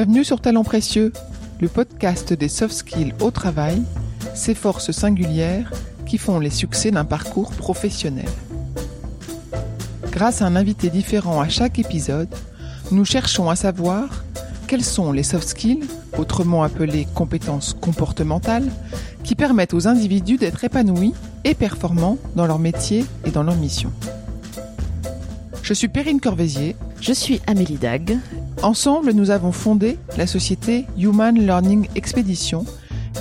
Bienvenue 0.00 0.22
sur 0.22 0.40
Talent 0.40 0.62
Précieux, 0.62 1.12
le 1.60 1.66
podcast 1.66 2.32
des 2.32 2.46
soft 2.46 2.72
skills 2.72 3.14
au 3.20 3.32
travail, 3.32 3.82
ces 4.32 4.54
forces 4.54 4.92
singulières 4.92 5.72
qui 6.06 6.18
font 6.18 6.38
les 6.38 6.50
succès 6.50 6.92
d'un 6.92 7.04
parcours 7.04 7.50
professionnel. 7.50 8.28
Grâce 10.12 10.40
à 10.40 10.46
un 10.46 10.54
invité 10.54 10.88
différent 10.88 11.40
à 11.40 11.48
chaque 11.48 11.80
épisode, 11.80 12.32
nous 12.92 13.04
cherchons 13.04 13.50
à 13.50 13.56
savoir 13.56 14.22
quels 14.68 14.84
sont 14.84 15.10
les 15.10 15.24
soft 15.24 15.48
skills, 15.48 15.88
autrement 16.16 16.62
appelés 16.62 17.08
compétences 17.16 17.74
comportementales, 17.74 18.70
qui 19.24 19.34
permettent 19.34 19.74
aux 19.74 19.88
individus 19.88 20.36
d'être 20.36 20.62
épanouis 20.62 21.12
et 21.42 21.54
performants 21.54 22.18
dans 22.36 22.46
leur 22.46 22.60
métier 22.60 23.04
et 23.24 23.32
dans 23.32 23.42
leur 23.42 23.56
mission. 23.56 23.90
Je 25.68 25.74
suis 25.74 25.88
Perrine 25.88 26.18
Corvézier. 26.18 26.76
Je 26.98 27.12
suis 27.12 27.42
Amélie 27.46 27.76
Dag. 27.76 28.16
Ensemble, 28.62 29.12
nous 29.12 29.28
avons 29.28 29.52
fondé 29.52 29.98
la 30.16 30.26
société 30.26 30.86
Human 30.96 31.38
Learning 31.38 31.86
Expedition 31.94 32.64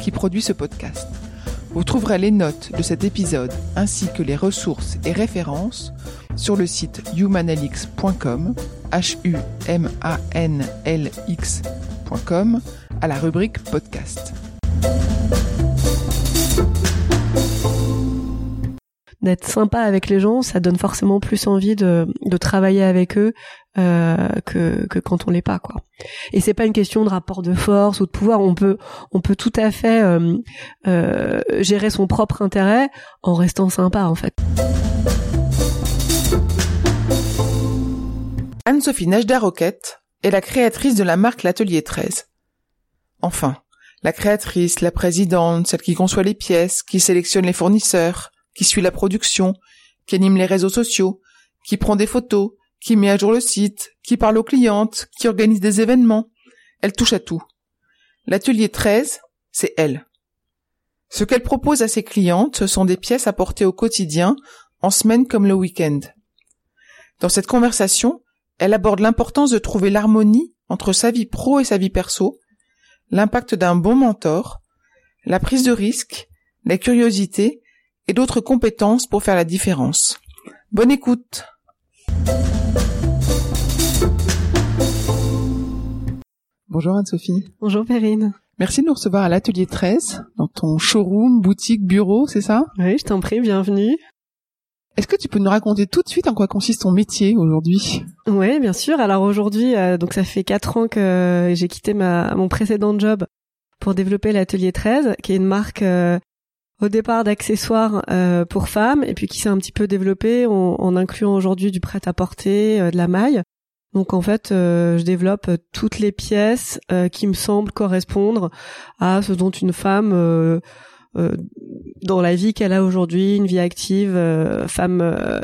qui 0.02 0.12
produit 0.12 0.42
ce 0.42 0.54
podcast. 0.54 1.10
Vous 1.72 1.84
trouverez 1.84 2.18
les 2.18 2.32
notes 2.32 2.72
de 2.72 2.82
cet 2.82 3.04
épisode 3.04 3.52
ainsi 3.76 4.08
que 4.16 4.23
les 4.23 4.38
ressources 4.38 4.98
et 5.04 5.12
références 5.12 5.92
sur 6.38 6.56
le 6.56 6.68
site 6.68 7.04
humanlx.com, 7.18 8.56
h 8.94 9.18
u 9.26 9.36
m 9.68 9.90
a 10.00 10.18
n 10.32 10.66
l 10.86 11.12
x.com 11.28 12.62
à 13.02 13.08
la 13.09 13.20
rubrique 13.20 13.62
podcast. 13.66 14.34
D'être 19.27 19.45
sympa 19.45 19.81
avec 19.81 20.08
les 20.08 20.20
gens, 20.20 20.41
ça 20.41 20.59
donne 20.59 20.78
forcément 20.78 21.20
plus 21.20 21.47
envie 21.47 21.75
de, 21.75 22.08
de 22.25 22.38
travailler 22.38 22.83
avec 22.83 23.17
eux 23.17 23.34
euh, 23.78 24.30
que, 24.45 24.88
que 24.88 25.00
quand 25.00 25.28
on 25.28 25.31
l'est 25.31 25.42
pas 25.42 25.59
quoi. 25.59 25.75
Et 26.34 26.42
c'est 26.42 26.53
pas 26.53 26.66
une 26.66 26.73
question 26.73 27.03
de 27.03 27.09
rapport 27.09 27.42
de 27.42 27.53
force 27.53 28.00
ou 28.00 28.06
de 28.06 28.11
pouvoir. 28.11 28.42
On 28.42 28.56
peut 28.56 28.78
on 29.11 29.22
peut 29.22 29.36
tout 29.36 29.53
à 29.56 29.69
fait 29.69 30.02
euh, 30.02 30.38
euh, 30.88 31.42
gérer 31.59 31.89
son 31.89 32.08
propre 32.08 32.42
intérêt 32.42 32.89
en 33.22 33.36
restant 33.36 33.69
sympa 33.69 34.06
en 34.06 34.16
fait. 34.16 34.34
Anne-Sophie 38.66 39.08
Najda 39.08 39.39
Roquette 39.39 40.00
est 40.23 40.31
la 40.31 40.41
créatrice 40.41 40.95
de 40.95 41.03
la 41.03 41.17
marque 41.17 41.44
L'Atelier 41.44 41.84
13. 41.84 42.25
Enfin, 43.22 43.58
la 44.03 44.14
créatrice, 44.14 44.81
la 44.81 44.91
présidente, 44.91 45.67
celle 45.67 45.81
qui 45.81 45.94
conçoit 45.94 46.23
les 46.23 46.34
pièces, 46.34 46.84
qui 46.84 47.00
sélectionne 47.00 47.45
les 47.45 47.53
fournisseurs, 47.53 48.31
qui 48.58 48.63
suit 48.63 48.81
la 48.81 48.91
production, 48.91 49.53
qui 50.08 50.16
anime 50.16 50.36
les 50.36 50.47
réseaux 50.47 50.69
sociaux, 50.69 51.22
qui 51.63 51.77
prend 51.77 51.95
des 51.95 52.08
photos, 52.08 52.52
qui 52.81 52.95
met 52.95 53.11
à 53.11 53.17
jour 53.17 53.31
le 53.31 53.39
site, 53.39 53.91
qui 54.03 54.17
parle 54.17 54.38
aux 54.38 54.44
clientes, 54.44 55.08
qui 55.19 55.27
organise 55.27 55.59
des 55.59 55.80
événements. 55.80 56.31
Elle 56.81 56.94
touche 56.94 57.13
à 57.13 57.19
tout. 57.19 57.41
L'atelier 58.25 58.69
13, 58.69 59.19
c'est 59.52 59.73
elle. 59.78 60.08
Ce 61.09 61.23
qu'elle 61.23 61.44
propose 61.44 61.83
à 61.83 61.88
ses 61.88 62.03
clientes, 62.03 62.58
ce 62.58 62.67
sont 62.67 62.83
des 62.83 62.97
pièces 62.97 63.28
apportées 63.28 63.63
au 63.63 63.72
quotidien, 63.72 64.35
en 64.81 64.89
semaine 64.89 65.28
comme 65.28 65.45
le 65.45 65.53
week-end. 65.53 66.00
Dans 67.19 67.30
cette 67.30 67.47
conversation, 67.47 68.23
elle 68.58 68.73
aborde 68.73 69.02
l'importance 69.02 69.52
de 69.52 69.59
trouver 69.59 69.91
l'harmonie 69.91 70.55
entre 70.67 70.94
sa 70.94 71.11
vie 71.11 71.28
pro 71.28 71.59
et 71.59 71.63
sa 71.63 71.78
vie 71.78 71.91
perso, 71.91 72.39
l'impact 73.11 73.53
d'un 73.53 73.75
bon 73.75 73.95
mentor, 73.95 74.61
la 75.25 75.39
prise 75.39 75.63
de 75.63 75.72
risque, 75.72 76.28
la 76.66 76.78
curiosité 76.78 77.61
et 78.08 78.13
d'autres 78.13 78.41
compétences 78.41 79.05
pour 79.08 79.23
faire 79.23 79.36
la 79.36 79.45
différence. 79.45 80.19
Bonne 80.72 80.91
écoute 80.91 81.45
Bonjour 86.69 86.96
Anne-Sophie. 86.96 87.46
Bonjour 87.59 87.85
Perrine. 87.85 88.34
Merci 88.59 88.81
de 88.81 88.88
nous 88.88 88.94
recevoir 88.94 89.23
à 89.23 89.29
l'atelier 89.29 89.66
13, 89.66 90.23
dans 90.38 90.47
ton 90.47 90.78
showroom, 90.78 91.41
boutique, 91.41 91.85
bureau, 91.85 92.28
c'est 92.28 92.41
ça? 92.41 92.66
Oui, 92.78 92.97
je 92.97 93.03
t'en 93.03 93.19
prie, 93.19 93.40
bienvenue. 93.40 93.97
Est-ce 94.96 95.07
que 95.07 95.16
tu 95.16 95.28
peux 95.28 95.40
nous 95.40 95.50
raconter 95.50 95.85
tout 95.85 96.01
de 96.01 96.09
suite 96.09 96.28
en 96.28 96.34
quoi 96.34 96.47
consiste 96.47 96.81
ton 96.81 96.91
métier 96.91 97.35
aujourd'hui? 97.38 98.03
Oui, 98.28 98.59
bien 98.59 98.73
sûr. 98.73 99.00
Alors 99.00 99.22
aujourd'hui, 99.22 99.75
euh, 99.75 99.97
donc 99.97 100.13
ça 100.13 100.23
fait 100.23 100.44
quatre 100.44 100.78
ans 100.78 100.88
que 100.88 101.51
j'ai 101.56 101.67
quitté 101.67 101.94
ma, 101.94 102.34
mon 102.35 102.47
précédent 102.47 102.97
job 102.97 103.25
pour 103.79 103.94
développer 103.94 104.31
l'atelier 104.31 104.72
13, 104.72 105.16
qui 105.22 105.34
est 105.34 105.38
une 105.38 105.46
marque 105.46 105.84
euh, 105.84 106.19
au 106.82 106.90
départ 106.90 107.24
d'accessoires 107.24 108.04
euh, 108.10 108.46
pour 108.46 108.70
femmes 108.70 109.04
et 109.04 109.14
puis 109.14 109.28
qui 109.28 109.40
s'est 109.40 109.50
un 109.50 109.58
petit 109.58 109.72
peu 109.72 109.88
développé 109.88 110.46
en, 110.46 110.96
incluant 110.96 111.34
aujourd'hui 111.34 111.72
du 111.72 111.80
prêt-à-porter, 111.80 112.80
euh, 112.80 112.92
de 112.92 112.98
la 112.98 113.08
maille. 113.08 113.42
Donc 113.94 114.14
en 114.14 114.22
fait, 114.22 114.52
euh, 114.52 114.98
je 114.98 115.04
développe 115.04 115.50
toutes 115.72 116.00
les 116.00 116.12
pièces 116.12 116.80
qui 117.12 117.26
me 117.26 117.34
semblent 117.34 117.72
correspondre 117.72 118.52
à 119.00 119.22
ce 119.22 119.34
dont 119.34 119.50
une 119.50 119.74
femme 119.74 120.12
dans 121.16 122.22
la 122.22 122.36
vie 122.36 122.54
qu'elle 122.54 122.74
a 122.74 122.84
aujourd'hui, 122.84 123.38
une 123.38 123.48
vie 123.48 123.59
active, 123.59 124.14
femme 124.68 125.42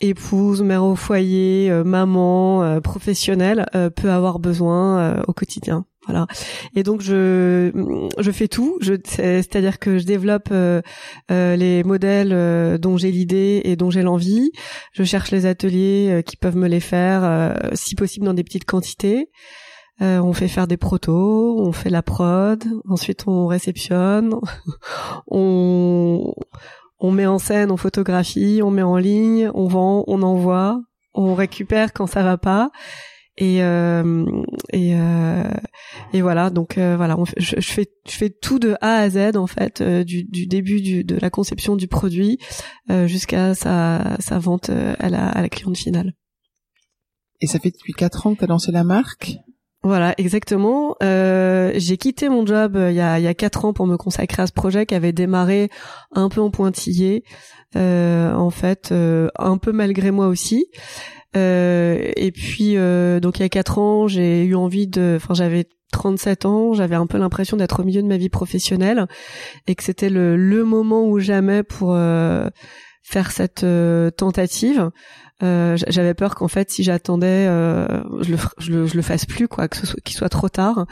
épouse, 0.00 0.62
mère 0.62 0.84
au 0.84 0.96
foyer, 0.96 1.70
maman, 1.84 2.80
professionnelle, 2.80 3.66
peut 3.94 4.10
avoir 4.10 4.40
besoin 4.40 5.22
au 5.28 5.32
quotidien. 5.34 5.84
Voilà. 6.06 6.26
Et 6.74 6.82
donc 6.82 7.00
je 7.00 7.70
je 8.18 8.30
fais 8.30 8.48
tout. 8.48 8.78
C'est-à-dire 9.04 9.78
que 9.78 9.98
je 9.98 10.04
développe 10.04 10.48
euh, 10.50 10.82
euh, 11.30 11.56
les 11.56 11.82
modèles 11.82 12.32
euh, 12.32 12.78
dont 12.78 12.96
j'ai 12.96 13.10
l'idée 13.10 13.62
et 13.64 13.76
dont 13.76 13.90
j'ai 13.90 14.02
l'envie. 14.02 14.50
Je 14.92 15.02
cherche 15.04 15.30
les 15.30 15.46
ateliers 15.46 16.22
qui 16.26 16.36
peuvent 16.36 16.56
me 16.56 16.68
les 16.68 16.80
faire, 16.80 17.56
si 17.72 17.94
possible 17.94 18.26
dans 18.26 18.34
des 18.34 18.44
petites 18.44 18.64
quantités. 18.64 19.30
on 20.00 20.32
fait 20.32 20.48
faire 20.48 20.66
des 20.66 20.76
protos, 20.76 21.60
on 21.60 21.72
fait 21.72 21.90
la 21.90 22.02
prod, 22.02 22.64
ensuite 22.88 23.24
on 23.26 23.46
réceptionne, 23.46 24.34
on 25.28 26.34
on 27.00 27.10
met 27.10 27.26
en 27.26 27.38
scène, 27.38 27.70
on 27.70 27.76
photographie, 27.76 28.60
on 28.62 28.70
met 28.70 28.82
en 28.82 28.96
ligne, 28.96 29.50
on 29.54 29.66
vend, 29.66 30.04
on 30.06 30.22
envoie, 30.22 30.80
on 31.12 31.34
récupère 31.34 31.92
quand 31.92 32.06
ça 32.06 32.22
va 32.22 32.38
pas 32.38 32.70
et 33.36 33.62
euh, 33.62 34.24
et 34.72 34.94
euh, 34.94 35.42
et 36.12 36.22
voilà 36.22 36.50
donc 36.50 36.78
euh, 36.78 36.96
voilà 36.96 37.16
je, 37.36 37.56
je, 37.58 37.72
fais 37.72 37.88
je 38.06 38.12
fais 38.12 38.30
tout 38.30 38.58
de 38.58 38.76
A 38.80 38.98
à 38.98 39.10
Z 39.10 39.36
en 39.36 39.46
fait 39.46 39.82
du, 39.82 40.24
du 40.24 40.46
début 40.46 40.80
du, 40.80 41.04
de 41.04 41.16
la 41.16 41.30
conception 41.30 41.76
du 41.76 41.88
produit 41.88 42.38
jusqu'à 43.06 43.54
sa 43.54 44.16
sa 44.20 44.38
vente 44.38 44.70
à 44.70 45.08
la 45.08 45.28
à 45.28 45.42
la 45.42 45.48
cliente 45.48 45.76
finale 45.76 46.14
et 47.40 47.46
ça 47.46 47.58
fait 47.58 47.70
depuis 47.70 47.92
quatre 47.92 48.26
ans 48.26 48.34
que 48.34 48.38
tu 48.38 48.44
as 48.44 48.48
lancé 48.48 48.72
la 48.72 48.84
marque? 48.84 49.36
Voilà, 49.82 50.14
exactement. 50.16 50.96
Euh, 51.02 51.72
j'ai 51.76 51.98
quitté 51.98 52.30
mon 52.30 52.46
job 52.46 52.78
il 52.88 52.94
y 52.94 53.02
a 53.02 53.18
il 53.18 53.22
y 53.22 53.26
a 53.26 53.34
quatre 53.34 53.66
ans 53.66 53.74
pour 53.74 53.86
me 53.86 53.98
consacrer 53.98 54.42
à 54.42 54.46
ce 54.46 54.52
projet 54.52 54.86
qui 54.86 54.94
avait 54.94 55.12
démarré 55.12 55.68
un 56.12 56.30
peu 56.30 56.40
en 56.40 56.50
pointillé, 56.50 57.22
euh, 57.76 58.32
en 58.32 58.48
fait, 58.48 58.92
euh, 58.92 59.28
un 59.38 59.58
peu 59.58 59.72
malgré 59.72 60.10
moi 60.10 60.28
aussi. 60.28 60.64
Euh, 61.36 62.12
et 62.16 62.30
puis 62.30 62.76
euh, 62.76 63.18
donc 63.20 63.38
il 63.38 63.42
y 63.42 63.44
a 63.44 63.48
quatre 63.48 63.78
ans, 63.78 64.06
j'ai 64.06 64.44
eu 64.44 64.54
envie 64.54 64.86
de, 64.86 65.14
enfin 65.16 65.34
j'avais 65.34 65.66
37 65.92 66.46
ans, 66.46 66.72
j'avais 66.74 66.94
un 66.94 67.06
peu 67.06 67.18
l'impression 67.18 67.56
d'être 67.56 67.80
au 67.80 67.84
milieu 67.84 68.02
de 68.02 68.06
ma 68.06 68.16
vie 68.16 68.28
professionnelle 68.28 69.06
et 69.66 69.74
que 69.74 69.82
c'était 69.82 70.10
le, 70.10 70.36
le 70.36 70.64
moment 70.64 71.06
ou 71.06 71.18
jamais 71.18 71.62
pour 71.62 71.92
euh, 71.94 72.48
faire 73.02 73.32
cette 73.32 73.66
tentative. 74.16 74.90
Euh, 75.42 75.76
j'avais 75.88 76.14
peur 76.14 76.36
qu'en 76.36 76.48
fait, 76.48 76.70
si 76.70 76.84
j'attendais, 76.84 77.46
euh, 77.48 77.86
je, 78.22 78.32
le, 78.32 78.38
je, 78.58 78.72
le, 78.72 78.86
je, 78.86 78.94
le, 78.94 79.02
fasse 79.02 79.26
plus, 79.26 79.48
quoi, 79.48 79.66
que 79.66 79.76
ce 79.76 79.86
soit 79.86 80.00
qu'il 80.00 80.16
soit 80.16 80.28
trop 80.28 80.48
tard. 80.48 80.86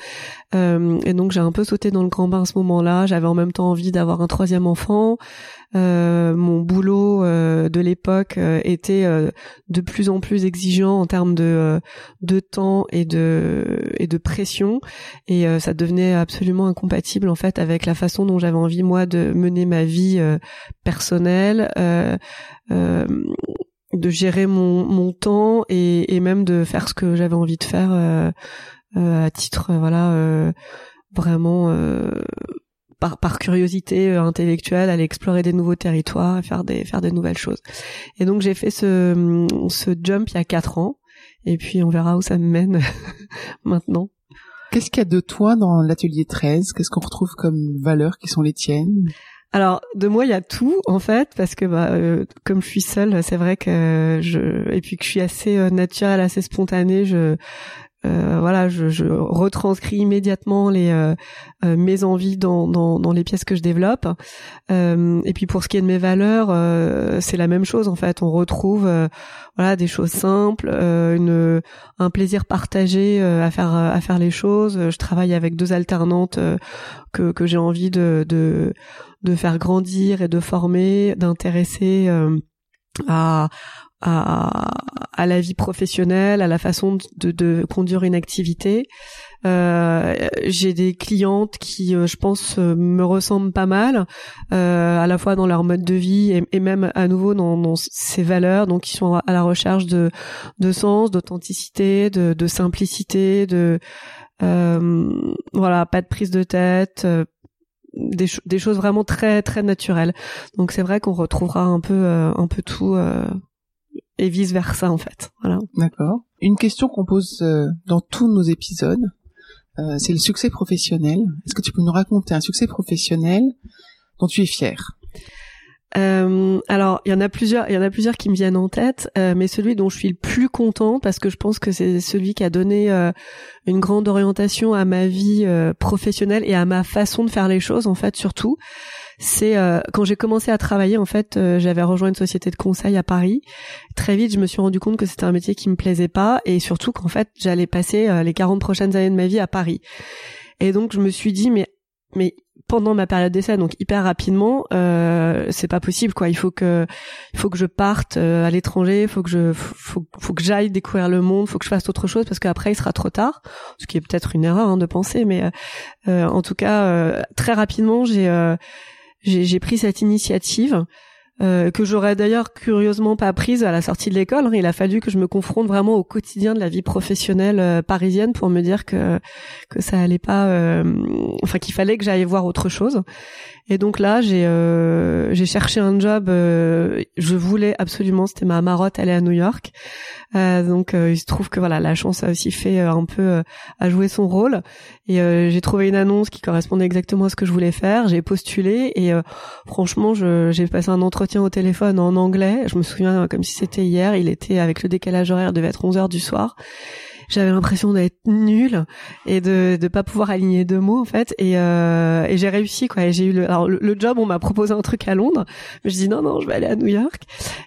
Euh, 0.54 0.98
et 1.04 1.14
donc 1.14 1.30
j'ai 1.30 1.40
un 1.40 1.52
peu 1.52 1.62
sauté 1.64 1.90
dans 1.90 2.02
le 2.02 2.08
grand 2.08 2.28
bain 2.28 2.42
à 2.42 2.44
ce 2.44 2.58
moment-là. 2.58 3.06
J'avais 3.06 3.26
en 3.28 3.34
même 3.34 3.52
temps 3.52 3.70
envie 3.70 3.92
d'avoir 3.92 4.20
un 4.20 4.26
troisième 4.26 4.66
enfant. 4.66 5.16
Euh, 5.74 6.34
mon 6.34 6.60
boulot 6.60 7.24
euh, 7.24 7.68
de 7.68 7.80
l'époque 7.80 8.38
était 8.64 9.06
de 9.68 9.80
plus 9.80 10.08
en 10.08 10.20
plus 10.20 10.44
exigeant 10.44 11.00
en 11.00 11.06
termes 11.06 11.34
de 11.34 11.80
de 12.20 12.40
temps 12.40 12.86
et 12.90 13.04
de 13.04 13.92
et 13.98 14.06
de 14.06 14.18
pression, 14.18 14.80
et 15.26 15.46
ça 15.58 15.74
devenait 15.74 16.14
absolument 16.14 16.66
incompatible 16.66 17.28
en 17.28 17.34
fait 17.34 17.58
avec 17.58 17.86
la 17.86 17.94
façon 17.94 18.26
dont 18.26 18.38
j'avais 18.38 18.56
envie 18.56 18.82
moi 18.82 19.06
de 19.06 19.32
mener 19.34 19.66
ma 19.66 19.84
vie 19.84 20.20
personnelle. 20.84 21.70
Euh, 21.78 23.06
de 23.92 24.10
gérer 24.10 24.46
mon, 24.46 24.84
mon 24.84 25.12
temps 25.12 25.64
et, 25.68 26.14
et 26.14 26.20
même 26.20 26.44
de 26.44 26.64
faire 26.64 26.88
ce 26.88 26.94
que 26.94 27.14
j'avais 27.14 27.34
envie 27.34 27.58
de 27.58 27.64
faire 27.64 27.90
euh, 27.92 28.30
euh, 28.96 29.26
à 29.26 29.30
titre 29.30 29.70
euh, 29.70 29.78
voilà 29.78 30.52
vraiment 31.14 31.70
par, 33.02 33.18
par 33.18 33.40
curiosité 33.40 34.14
intellectuelle 34.14 34.88
aller 34.88 35.02
explorer 35.02 35.42
des 35.42 35.52
nouveaux 35.52 35.74
territoires 35.74 36.38
et 36.38 36.42
faire 36.42 36.62
des 36.62 36.84
faire 36.84 37.00
des 37.00 37.10
nouvelles 37.10 37.36
choses. 37.36 37.60
Et 38.20 38.24
donc 38.24 38.42
j'ai 38.42 38.54
fait 38.54 38.70
ce 38.70 39.48
ce 39.68 39.90
jump 40.00 40.28
il 40.30 40.34
y 40.34 40.38
a 40.38 40.44
quatre 40.44 40.78
ans. 40.78 40.98
Et 41.44 41.56
puis 41.56 41.82
on 41.82 41.88
verra 41.88 42.16
où 42.16 42.22
ça 42.22 42.38
me 42.38 42.46
mène 42.46 42.80
maintenant. 43.64 44.08
Qu'est-ce 44.70 44.88
qu'il 44.88 45.00
y 45.00 45.02
a 45.02 45.04
de 45.04 45.18
toi 45.18 45.56
dans 45.56 45.82
l'atelier 45.82 46.24
13 46.24 46.72
Qu'est-ce 46.72 46.90
qu'on 46.90 47.00
retrouve 47.00 47.32
comme 47.36 47.76
valeurs 47.82 48.18
qui 48.18 48.28
sont 48.28 48.40
les 48.40 48.52
tiennes? 48.52 49.08
Alors 49.50 49.80
de 49.96 50.06
moi 50.06 50.24
il 50.24 50.30
y 50.30 50.34
a 50.34 50.40
tout 50.40 50.80
en 50.86 51.00
fait 51.00 51.30
parce 51.36 51.56
que 51.56 51.64
bah 51.64 51.90
euh, 51.90 52.24
comme 52.44 52.62
je 52.62 52.68
suis 52.68 52.80
seule 52.80 53.22
c'est 53.22 53.36
vrai 53.36 53.56
que 53.56 54.20
je 54.22 54.72
et 54.72 54.80
puis 54.80 54.96
que 54.96 55.04
je 55.04 55.10
suis 55.10 55.20
assez 55.20 55.58
euh, 55.58 55.68
naturelle 55.68 56.20
assez 56.20 56.40
spontanée 56.40 57.04
je 57.04 57.36
euh, 58.04 58.38
voilà, 58.40 58.68
je, 58.68 58.88
je, 58.88 59.04
retranscris 59.04 59.96
immédiatement 59.96 60.70
les 60.70 60.90
euh, 60.90 61.14
euh, 61.64 61.76
mes 61.76 62.02
envies 62.02 62.36
dans, 62.36 62.66
dans, 62.66 62.98
dans 62.98 63.12
les 63.12 63.22
pièces 63.22 63.44
que 63.44 63.54
je 63.54 63.62
développe. 63.62 64.06
et 64.68 65.32
puis 65.34 65.46
pour 65.46 65.62
ce 65.62 65.68
qui 65.68 65.76
est 65.76 65.80
de 65.80 65.86
mes 65.86 65.98
valeurs, 65.98 66.48
c'est 67.22 67.36
la 67.36 67.46
même 67.46 67.64
chose 67.64 67.88
en 67.88 67.94
fait. 67.94 68.22
On 68.22 68.30
retrouve 68.30 68.90
voilà 69.56 69.76
des 69.76 69.86
choses 69.86 70.10
simples, 70.10 70.68
une 70.68 71.60
un 71.98 72.10
plaisir 72.10 72.44
partagé 72.44 73.22
à 73.22 73.50
faire 73.50 73.72
à 73.72 74.00
faire 74.00 74.18
les 74.18 74.30
choses. 74.30 74.90
Je 74.90 74.96
travaille 74.96 75.34
avec 75.34 75.56
deux 75.56 75.72
alternantes 75.72 76.38
que 77.12 77.32
que 77.32 77.46
j'ai 77.46 77.58
envie 77.58 77.90
de, 77.90 78.24
de 78.28 78.72
de 79.22 79.34
faire 79.36 79.58
grandir 79.58 80.22
et 80.22 80.28
de 80.28 80.40
former, 80.40 81.14
d'intéresser 81.16 82.08
à 83.08 83.48
à, 84.02 84.70
à, 85.12 85.26
la 85.26 85.40
vie 85.40 85.54
professionnelle, 85.54 86.42
à 86.42 86.48
la 86.48 86.58
façon 86.58 86.98
de, 87.16 87.30
de 87.30 87.64
conduire 87.68 88.02
une 88.02 88.14
activité. 88.14 88.84
Euh, 89.44 90.14
j'ai 90.44 90.72
des 90.72 90.94
clientes 90.94 91.58
qui, 91.58 91.96
euh, 91.96 92.06
je 92.06 92.16
pense, 92.16 92.58
euh, 92.58 92.76
me 92.76 93.04
ressemblent 93.04 93.52
pas 93.52 93.66
mal, 93.66 94.06
euh, 94.52 94.98
à 95.00 95.06
la 95.06 95.18
fois 95.18 95.34
dans 95.34 95.46
leur 95.46 95.64
mode 95.64 95.82
de 95.84 95.94
vie 95.94 96.40
et, 96.52 96.60
même 96.60 96.92
à 96.94 97.08
nouveau 97.08 97.34
dans, 97.34 97.56
dans, 97.56 97.74
ces 97.76 98.22
valeurs, 98.22 98.66
donc 98.66 98.82
qui 98.82 98.96
sont 98.96 99.14
à 99.14 99.32
la 99.32 99.42
recherche 99.42 99.86
de, 99.86 100.10
de 100.58 100.72
sens, 100.72 101.10
d'authenticité, 101.10 102.08
de, 102.10 102.34
de, 102.34 102.46
simplicité, 102.46 103.46
de 103.46 103.80
euh, 104.42 105.10
voilà, 105.52 105.86
pas 105.86 106.02
de 106.02 106.06
prise 106.06 106.30
de 106.30 106.42
tête. 106.44 107.06
Des, 107.94 108.24
des, 108.46 108.58
choses 108.58 108.78
vraiment 108.78 109.04
très 109.04 109.42
très 109.42 109.62
naturelles. 109.62 110.14
Donc 110.56 110.72
c'est 110.72 110.80
vrai 110.80 110.98
qu'on 110.98 111.12
retrouvera 111.12 111.64
un 111.64 111.78
peu 111.80 112.06
un 112.06 112.46
peu 112.46 112.62
tout 112.62 112.96
et 114.18 114.28
vice 114.28 114.52
versa 114.52 114.90
en 114.90 114.98
fait. 114.98 115.30
Voilà. 115.42 115.58
D'accord. 115.76 116.20
Une 116.40 116.56
question 116.56 116.88
qu'on 116.88 117.04
pose 117.04 117.40
euh, 117.42 117.66
dans 117.86 118.00
tous 118.00 118.32
nos 118.32 118.42
épisodes, 118.42 119.10
euh, 119.78 119.98
c'est 119.98 120.12
le 120.12 120.18
succès 120.18 120.50
professionnel. 120.50 121.18
Est-ce 121.46 121.54
que 121.54 121.62
tu 121.62 121.72
peux 121.72 121.82
nous 121.82 121.92
raconter 121.92 122.34
un 122.34 122.40
succès 122.40 122.66
professionnel 122.66 123.42
dont 124.20 124.26
tu 124.26 124.42
es 124.42 124.46
fier 124.46 124.76
euh, 125.96 126.60
alors, 126.68 127.02
il 127.04 127.10
y 127.10 127.14
en 127.14 127.20
a 127.20 127.28
plusieurs, 127.28 127.68
il 127.68 127.74
y 127.74 127.76
en 127.76 127.82
a 127.82 127.90
plusieurs 127.90 128.16
qui 128.16 128.30
me 128.30 128.34
viennent 128.34 128.56
en 128.56 128.68
tête, 128.68 129.10
euh, 129.18 129.34
mais 129.36 129.46
celui 129.46 129.76
dont 129.76 129.90
je 129.90 129.98
suis 129.98 130.08
le 130.08 130.14
plus 130.14 130.48
content 130.48 131.00
parce 131.00 131.18
que 131.18 131.28
je 131.28 131.36
pense 131.36 131.58
que 131.58 131.70
c'est 131.70 132.00
celui 132.00 132.34
qui 132.34 132.44
a 132.44 132.50
donné 132.50 132.90
euh, 132.90 133.12
une 133.66 133.78
grande 133.78 134.08
orientation 134.08 134.72
à 134.72 134.84
ma 134.84 135.06
vie 135.06 135.46
professionnelle 135.78 136.44
et 136.46 136.54
à 136.54 136.64
ma 136.64 136.82
façon 136.82 137.24
de 137.24 137.30
faire 137.30 137.48
les 137.48 137.60
choses 137.60 137.86
en 137.86 137.94
fait 137.94 138.16
surtout 138.16 138.56
c'est 139.18 139.56
euh, 139.56 139.80
quand 139.92 140.04
j'ai 140.04 140.16
commencé 140.16 140.50
à 140.50 140.58
travailler 140.58 140.96
en 140.96 141.04
fait 141.04 141.36
euh, 141.36 141.58
j'avais 141.58 141.82
rejoint 141.82 142.08
une 142.08 142.14
société 142.14 142.50
de 142.50 142.56
conseil 142.56 142.96
à 142.96 143.02
Paris. 143.02 143.42
Très 143.96 144.16
vite 144.16 144.32
je 144.32 144.38
me 144.38 144.46
suis 144.46 144.60
rendu 144.60 144.80
compte 144.80 144.96
que 144.96 145.06
c'était 145.06 145.24
un 145.24 145.32
métier 145.32 145.54
qui 145.54 145.68
me 145.68 145.76
plaisait 145.76 146.08
pas 146.08 146.40
et 146.44 146.60
surtout 146.60 146.92
qu'en 146.92 147.08
fait 147.08 147.28
j'allais 147.36 147.66
passer 147.66 148.08
euh, 148.08 148.22
les 148.22 148.34
40 148.34 148.60
prochaines 148.60 148.96
années 148.96 149.10
de 149.10 149.14
ma 149.14 149.26
vie 149.26 149.40
à 149.40 149.46
Paris. 149.46 149.80
Et 150.60 150.72
donc 150.72 150.92
je 150.92 151.00
me 151.00 151.10
suis 151.10 151.32
dit 151.32 151.50
mais 151.50 151.66
mais 152.14 152.34
pendant 152.68 152.94
ma 152.94 153.06
période 153.06 153.32
d'essai 153.32 153.56
donc 153.56 153.74
hyper 153.80 154.04
rapidement 154.04 154.64
euh, 154.72 155.46
c'est 155.50 155.68
pas 155.68 155.80
possible 155.80 156.14
quoi. 156.14 156.28
Il 156.28 156.36
faut 156.36 156.50
que 156.50 156.86
il 157.32 157.38
faut 157.38 157.50
que 157.50 157.58
je 157.58 157.66
parte 157.66 158.16
à 158.16 158.50
l'étranger 158.50 159.02
il 159.02 159.08
faut 159.08 159.22
que 159.22 159.30
je 159.30 159.52
faut, 159.52 160.06
faut 160.18 160.32
que 160.32 160.42
j'aille 160.42 160.70
découvrir 160.70 161.08
le 161.08 161.20
monde 161.20 161.48
faut 161.48 161.58
que 161.58 161.64
je 161.64 161.70
fasse 161.70 161.88
autre 161.88 162.06
chose 162.06 162.24
parce 162.24 162.38
qu'après 162.38 162.72
il 162.72 162.76
sera 162.76 162.92
trop 162.92 163.10
tard. 163.10 163.42
Ce 163.78 163.86
qui 163.86 163.98
est 163.98 164.00
peut-être 164.00 164.34
une 164.34 164.44
erreur 164.44 164.68
hein, 164.68 164.76
de 164.76 164.86
penser 164.86 165.24
mais 165.24 165.50
en 166.06 166.42
tout 166.42 166.54
cas 166.54 167.22
très 167.36 167.52
rapidement 167.52 168.04
j'ai 168.04 168.56
j'ai 169.22 169.60
pris 169.60 169.78
cette 169.78 170.00
initiative 170.00 170.84
euh, 171.40 171.70
que 171.72 171.84
j'aurais 171.84 172.14
d'ailleurs 172.14 172.52
curieusement 172.52 173.16
pas 173.16 173.32
prise 173.32 173.64
à 173.64 173.72
la 173.72 173.82
sortie 173.82 174.10
de 174.10 174.14
l'école. 174.14 174.50
Il 174.52 174.66
a 174.66 174.72
fallu 174.72 175.00
que 175.00 175.10
je 175.10 175.18
me 175.18 175.26
confronte 175.26 175.66
vraiment 175.66 175.94
au 175.94 176.04
quotidien 176.04 176.54
de 176.54 176.60
la 176.60 176.68
vie 176.68 176.82
professionnelle 176.82 177.58
euh, 177.58 177.82
parisienne 177.82 178.32
pour 178.32 178.48
me 178.48 178.60
dire 178.60 178.84
que 178.84 179.18
que 179.68 179.80
ça 179.80 179.98
allait 179.98 180.20
pas, 180.20 180.46
euh, 180.46 180.84
enfin 181.42 181.58
qu'il 181.58 181.74
fallait 181.74 181.96
que 181.98 182.04
j'aille 182.04 182.24
voir 182.24 182.44
autre 182.44 182.68
chose. 182.68 183.02
Et 183.68 183.78
donc 183.78 183.98
là, 183.98 184.20
j'ai 184.20 184.44
euh, 184.44 185.34
cherché 185.46 185.80
un 185.80 185.98
job. 185.98 186.28
Euh, 186.28 187.02
je 187.16 187.36
voulais 187.36 187.74
absolument, 187.78 188.26
c'était 188.26 188.44
ma 188.44 188.60
marotte, 188.60 188.98
aller 188.98 189.12
à 189.12 189.20
New 189.20 189.32
York. 189.32 189.72
Euh, 190.34 190.62
donc 190.62 190.94
il 190.94 191.18
se 191.18 191.26
trouve 191.26 191.48
que 191.48 191.60
voilà, 191.60 191.78
la 191.78 191.94
chance 191.94 192.24
a 192.24 192.30
aussi 192.30 192.50
fait 192.50 192.80
un 192.80 193.04
peu 193.04 193.42
à 193.78 193.90
jouer 193.90 194.08
son 194.08 194.26
rôle. 194.26 194.62
Et 195.06 195.16
j'ai 195.50 195.60
trouvé 195.60 195.88
une 195.88 195.94
annonce 195.94 196.30
qui 196.30 196.40
correspondait 196.40 196.84
exactement 196.84 197.26
à 197.26 197.28
ce 197.28 197.36
que 197.36 197.46
je 197.46 197.52
voulais 197.52 197.72
faire. 197.72 198.08
J'ai 198.08 198.22
postulé 198.22 198.92
et 198.96 199.12
franchement, 199.66 200.14
j'ai 200.14 200.66
passé 200.66 200.90
un 200.90 201.02
entretien 201.02 201.42
au 201.42 201.50
téléphone 201.50 201.98
en 201.98 202.16
anglais. 202.16 202.64
Je 202.66 202.76
me 202.76 202.82
souviens 202.82 203.28
comme 203.28 203.42
si 203.42 203.54
c'était 203.54 203.84
hier. 203.84 204.16
Il 204.16 204.28
était 204.28 204.58
avec 204.58 204.82
le 204.82 204.88
décalage 204.88 205.30
horaire, 205.30 205.50
il 205.50 205.54
devait 205.54 205.68
être 205.68 205.84
11 205.84 205.96
heures 205.98 206.08
du 206.08 206.20
soir 206.20 206.56
j'avais 207.32 207.50
l'impression 207.50 207.92
d'être 207.92 208.18
nulle 208.26 208.84
et 209.26 209.40
de 209.40 209.78
de 209.80 209.88
pas 209.88 210.02
pouvoir 210.02 210.30
aligner 210.30 210.64
deux 210.64 210.80
mots 210.80 211.00
en 211.00 211.04
fait. 211.04 211.34
Et, 211.38 211.58
euh, 211.58 212.24
et 212.26 212.36
j'ai 212.36 212.48
réussi 212.48 212.88
quoi. 212.88 213.10
J'ai 213.10 213.26
eu 213.26 213.32
le 213.32 213.44
alors 213.44 213.68
le, 213.68 213.96
job 213.98 214.18
on 214.18 214.26
m'a 214.26 214.38
proposé 214.38 214.72
un 214.72 214.82
truc 214.82 215.08
à 215.08 215.14
Londres. 215.14 215.44
Mais 215.84 215.90
je 215.90 215.96
dis 215.96 216.08
non 216.08 216.22
non 216.22 216.40
je 216.40 216.46
vais 216.46 216.54
aller 216.54 216.66
à 216.66 216.76
New 216.76 216.86
York. 216.86 217.22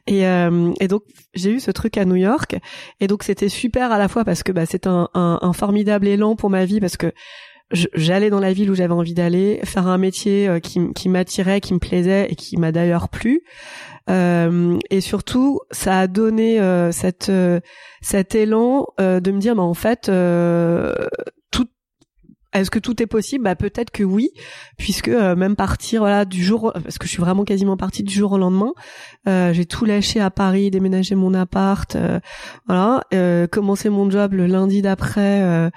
Et 0.07 0.27
euh, 0.27 0.71
et 0.79 0.87
donc 0.87 1.03
j'ai 1.33 1.51
eu 1.51 1.59
ce 1.59 1.71
truc 1.71 1.97
à 1.97 2.05
New 2.05 2.15
York. 2.15 2.57
Et 2.99 3.07
donc 3.07 3.23
c'était 3.23 3.49
super 3.49 3.91
à 3.91 3.97
la 3.97 4.07
fois 4.07 4.23
parce 4.23 4.43
que 4.43 4.51
bah 4.51 4.65
c'est 4.65 4.87
un, 4.87 5.09
un, 5.13 5.39
un 5.41 5.53
formidable 5.53 6.07
élan 6.07 6.35
pour 6.35 6.49
ma 6.49 6.65
vie 6.65 6.79
parce 6.79 6.97
que 6.97 7.11
j'allais 7.71 8.29
dans 8.29 8.39
la 8.39 8.53
ville 8.53 8.69
où 8.69 8.75
j'avais 8.75 8.93
envie 8.93 9.13
d'aller, 9.13 9.59
faire 9.63 9.87
un 9.87 9.97
métier 9.97 10.47
euh, 10.47 10.59
qui, 10.59 10.79
qui 10.93 11.09
m'attirait, 11.09 11.61
qui 11.61 11.73
me 11.73 11.79
plaisait 11.79 12.27
et 12.29 12.35
qui 12.35 12.57
m'a 12.57 12.71
d'ailleurs 12.71 13.09
plu. 13.09 13.41
Euh, 14.09 14.77
et 14.89 15.01
surtout, 15.01 15.59
ça 15.71 15.99
a 15.99 16.07
donné 16.07 16.59
euh, 16.59 16.91
cette 16.91 17.29
euh, 17.29 17.59
cet 18.01 18.35
élan 18.35 18.87
de 18.99 19.31
me 19.31 19.39
dire, 19.39 19.55
bah, 19.55 19.63
en 19.63 19.73
fait, 19.73 20.11
tout 21.51 21.67
est-ce 22.53 22.71
que 22.71 22.79
tout 22.79 23.01
est 23.01 23.07
possible? 23.07 23.43
Bah 23.43 23.55
peut-être 23.55 23.91
que 23.91 24.03
oui, 24.03 24.29
puisque 24.77 25.09
même 25.09 25.57
partir 25.57 26.01
voilà 26.01 26.23
du 26.23 26.41
jour, 26.41 26.71
parce 26.71 26.97
que 26.97 27.05
je 27.05 27.11
suis 27.11 27.19
vraiment 27.19 27.43
quasiment 27.43 27.75
partie 27.75 28.03
du 28.03 28.13
jour 28.13 28.31
au 28.31 28.37
lendemain. 28.37 28.71
j'ai 29.25 29.65
tout 29.65 29.83
lâché 29.85 30.21
à 30.21 30.29
Paris, 30.29 30.71
déménager 30.71 31.15
mon 31.15 31.33
appart, 31.33 31.97
voilà, 32.67 33.01
commencer 33.51 33.89
mon 33.89 34.09
job 34.09 34.33
le 34.33 34.45
lundi 34.45 34.81
d'après. 34.81 35.71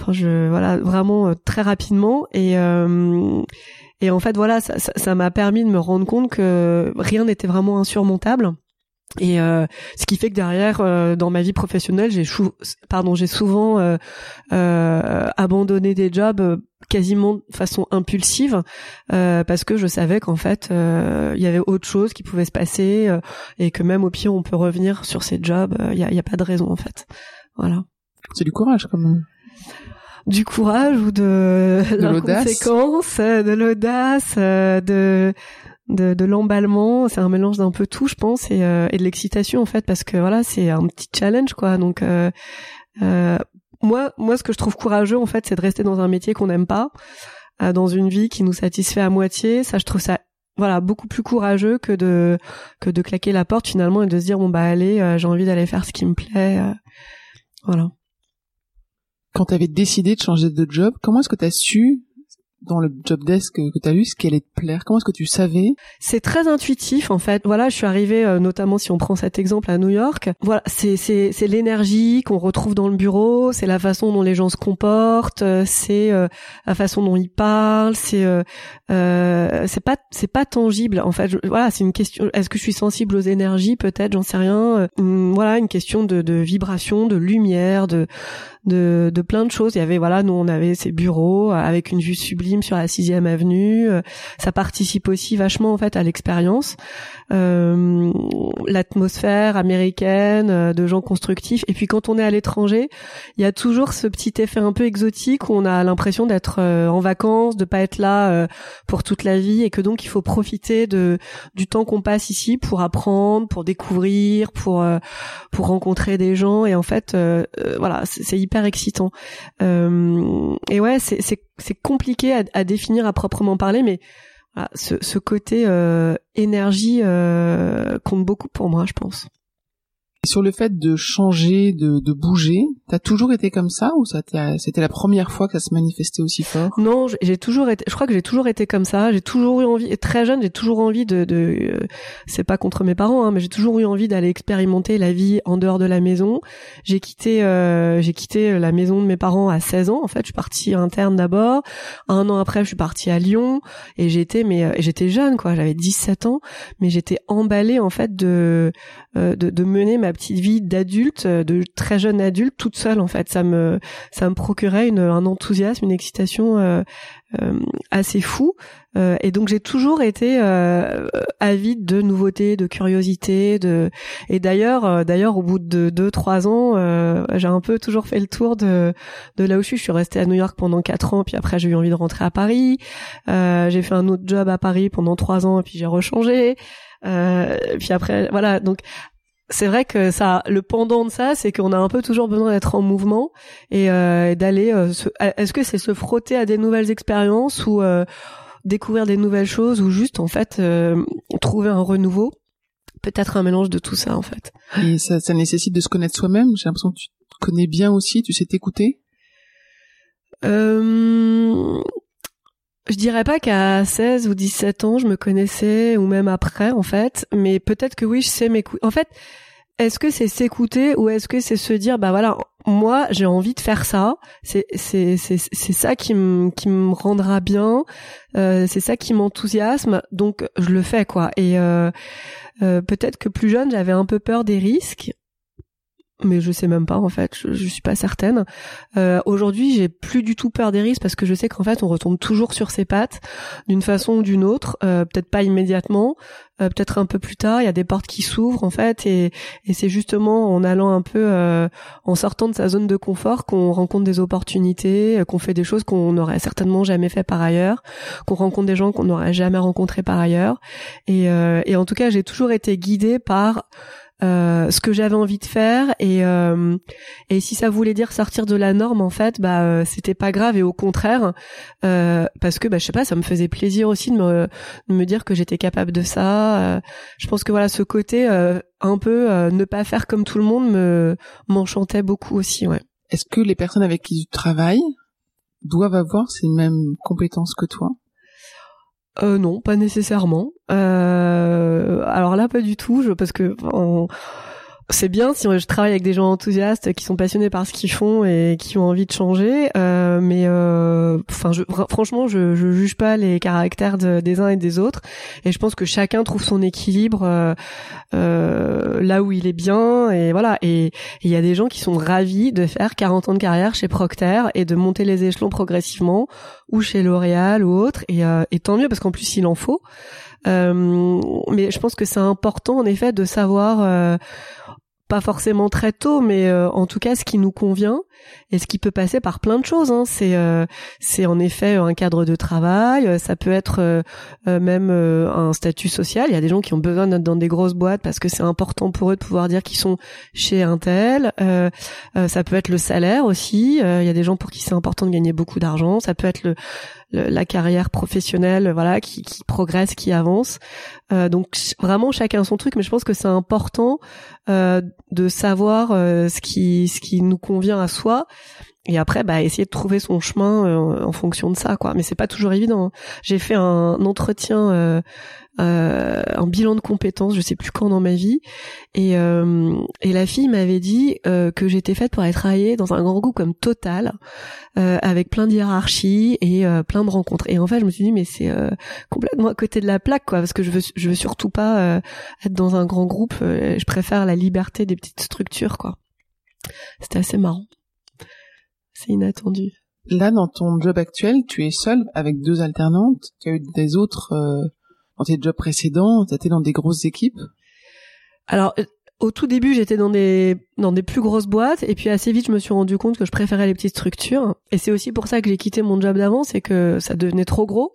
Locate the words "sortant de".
252.14-252.54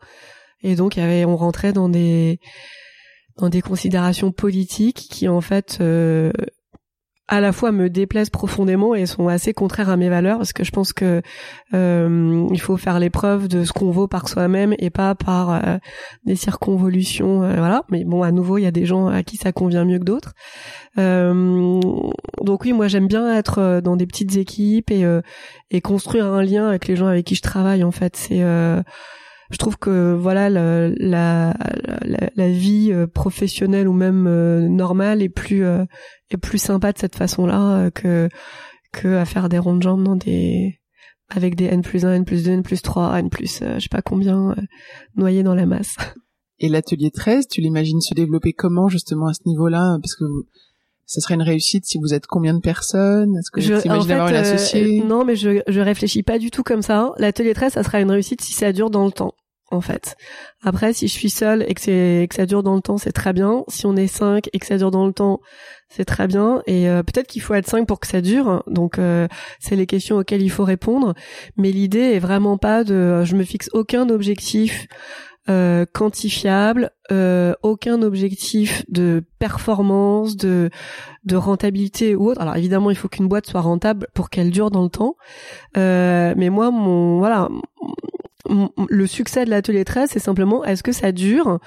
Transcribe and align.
et 0.64 0.76
donc 0.76 0.98
il 0.98 1.00
y 1.00 1.04
avait, 1.04 1.24
on 1.26 1.38
rentrait 1.38 1.72
dans 1.72 1.88
des 1.88 2.40
dans 3.38 3.50
des 3.50 3.62
considérations 3.62 4.32
politiques 4.32 5.08
qui 5.10 5.28
en 5.28 5.42
fait 5.42 5.78
euh, 5.80 6.32
à 7.28 7.40
la 7.40 7.52
fois 7.52 7.72
me 7.72 7.90
déplaisent 7.90 8.30
profondément 8.30 8.96
et 8.96 9.06
sont 9.06 9.28
assez 9.28 9.54
contraires 9.54 9.90
à 9.90 9.98
mes 9.98 10.10
valeurs 10.10 10.38
parce 10.38 10.54
que 10.54 10.64
je 10.64 10.72
pense 10.72 10.92
que 10.94 11.22
euh, 11.74 12.48
il 12.52 12.60
faut 12.60 12.78
faire 12.78 13.00
l'épreuve 13.00 13.48
de 13.48 13.64
ce 13.64 13.72
qu'on 13.72 13.92
vaut 13.92 14.08
par 14.08 14.28
soi-même 14.28 14.76
et 14.78 14.90
pas 14.90 15.16
par 15.16 15.52
euh, 15.52 15.78
des 16.26 16.36
circonvolutions 16.36 17.40
voilà. 17.40 17.84
Mais 17.90 18.04
bon 18.04 18.24
à 18.24 18.32
nouveau 18.32 18.58
il 18.58 18.64
y 18.64 18.68
a 18.68 18.72
des 18.72 18.86
gens 18.86 19.08
à 19.08 19.24
qui 19.24 19.38
ça 19.38 19.52
convient 19.52 19.86
mieux 19.86 20.00
que 20.00 20.04
d'autres. 20.04 20.34
Donc 20.98 22.64
oui 22.66 22.74
moi 22.74 22.88
j'aime 22.88 23.08
bien 23.08 23.34
être 23.34 23.82
dans 23.82 23.96
des 23.96 24.06
petites 24.06 24.36
équipes 24.36 24.92
et 24.92 25.06
et 25.72 25.82
construire 25.82 26.26
un 26.26 26.44
lien 26.44 26.68
avec 26.68 26.88
les 26.88 26.96
gens 26.96 27.08
avec 27.08 27.26
qui 27.26 27.36
je 27.36 27.42
travaille 27.42 27.84
en 27.84 27.92
fait. 27.92 28.16
C'est 28.18 28.44
je 29.54 29.58
trouve 29.58 29.78
que 29.78 30.14
voilà 30.14 30.50
la, 30.50 30.90
la, 30.98 31.54
la, 32.36 32.50
vie 32.50 32.90
euh, 32.92 33.06
professionnelle 33.06 33.88
ou 33.88 33.94
même 33.94 34.26
euh, 34.28 34.68
normale 34.68 35.22
est 35.22 35.30
plus 35.30 35.64
euh, 35.64 35.86
est 36.36 36.38
plus 36.38 36.58
sympa 36.58 36.92
de 36.92 36.98
cette 36.98 37.16
façon-là 37.16 37.92
que 37.92 38.30
que 38.92 39.16
à 39.16 39.26
faire 39.26 39.50
des 39.50 39.60
rondes 39.60 39.80
de 39.80 39.84
jambes 39.84 40.04
dans 40.04 40.16
des 40.16 40.80
avec 41.30 41.56
des 41.56 41.66
n 41.66 41.82
plus 41.82 42.06
1, 42.06 42.14
n 42.14 42.26
plus 42.26 42.44
2, 42.44 42.52
n 42.52 42.64
plus 42.64 42.82
3, 42.82 43.20
n 43.20 43.30
plus 43.30 43.60
je 43.62 43.80
sais 43.80 43.90
pas 43.90 44.02
combien 44.02 44.56
noyés 45.16 45.44
dans 45.44 45.56
la 45.56 45.66
masse. 45.66 45.96
Et 46.60 46.70
l'atelier 46.70 47.12
13, 47.12 47.48
tu 47.48 47.62
l'imagines 47.62 48.00
se 48.00 48.14
développer 48.14 48.54
comment 48.54 48.88
justement 48.88 49.28
à 49.28 49.34
ce 49.34 49.42
niveau-là? 49.46 49.98
Parce 50.02 50.16
que 50.16 50.24
ça 51.06 51.20
serait 51.20 51.34
une 51.34 51.42
réussite 51.42 51.86
si 51.86 51.98
vous 51.98 52.14
êtes 52.14 52.26
combien 52.26 52.54
de 52.54 52.62
personnes? 52.62 53.36
Est-ce 53.36 53.52
que 53.52 53.60
tu 53.60 53.86
imagines 53.86 54.12
avoir 54.12 54.30
une 54.30 54.36
associée? 54.36 55.04
Non, 55.04 55.26
mais 55.26 55.36
je, 55.36 55.62
je 55.68 55.80
réfléchis 55.82 56.24
pas 56.24 56.40
du 56.40 56.52
tout 56.52 56.64
comme 56.64 56.82
ça. 56.82 57.12
L'atelier 57.18 57.54
13, 57.54 57.74
ça 57.74 57.84
sera 57.84 58.00
une 58.00 58.12
réussite 58.12 58.42
si 58.42 58.54
ça 58.54 58.72
dure 58.72 58.90
dans 58.90 59.06
le 59.06 59.12
temps 59.12 59.34
en 59.74 59.82
fait. 59.82 60.16
Après, 60.64 60.94
si 60.94 61.08
je 61.08 61.14
suis 61.14 61.30
seule 61.30 61.66
et 61.68 61.74
que 61.74 61.82
c'est 61.82 62.28
que 62.30 62.36
ça 62.36 62.46
dure 62.46 62.64
dans 62.64 62.76
le 62.76 62.82
temps, 62.82 62.98
c'est 62.98 63.12
très 63.12 63.34
bien. 63.34 63.64
Si 63.68 63.86
on 63.86 63.96
est 63.96 64.08
cinq 64.08 64.50
et 64.54 64.60
que 64.60 64.66
ça 64.66 64.78
dure 64.78 64.92
dans 64.92 65.06
le 65.06 65.14
temps, 65.14 65.42
c'est 65.90 66.06
très 66.06 66.28
bien. 66.28 66.62
Et 66.66 66.90
euh, 66.90 67.04
peut-être 67.04 67.28
qu'il 67.28 67.42
faut 67.42 67.54
être 67.54 67.68
cinq 67.68 67.88
pour 67.88 68.00
que 68.00 68.08
ça 68.08 68.22
dure. 68.22 68.64
Donc, 68.68 68.98
euh, 68.98 69.28
c'est 69.60 69.76
les 69.76 69.86
questions 69.86 70.18
auxquelles 70.18 70.42
il 70.42 70.50
faut 70.50 70.64
répondre. 70.64 71.14
Mais 71.58 71.72
l'idée 71.72 72.14
est 72.14 72.20
vraiment 72.20 72.58
pas 72.58 72.84
de. 72.84 73.24
Je 73.26 73.36
me 73.36 73.44
fixe 73.44 73.70
aucun 73.74 74.10
objectif. 74.10 74.88
Euh, 75.50 75.86
quantifiable, 75.92 76.92
aucun 77.64 78.02
objectif 78.02 78.86
de 78.88 79.26
performance, 79.40 80.38
de 80.38 80.70
de 81.26 81.36
rentabilité 81.36 82.16
ou 82.16 82.30
autre. 82.30 82.40
Alors 82.40 82.56
évidemment, 82.56 82.92
il 82.92 82.96
faut 82.96 83.10
qu'une 83.10 83.28
boîte 83.28 83.48
soit 83.48 83.60
rentable 83.60 84.08
pour 84.14 84.30
qu'elle 84.30 84.52
dure 84.52 84.72
dans 84.72 84.84
le 84.84 84.90
temps. 84.90 85.18
mais 85.76 86.50
moi, 86.50 86.72
mon 86.72 87.18
voilà, 87.18 87.50
le 88.46 89.08
succès 89.08 89.46
de 89.46 89.50
l'atelier 89.50 89.86
13, 89.86 90.10
c'est 90.12 90.20
simplement 90.20 90.66
est-ce 90.66 90.84
que 90.84 90.92
ça 90.92 91.12
dure 91.12 91.60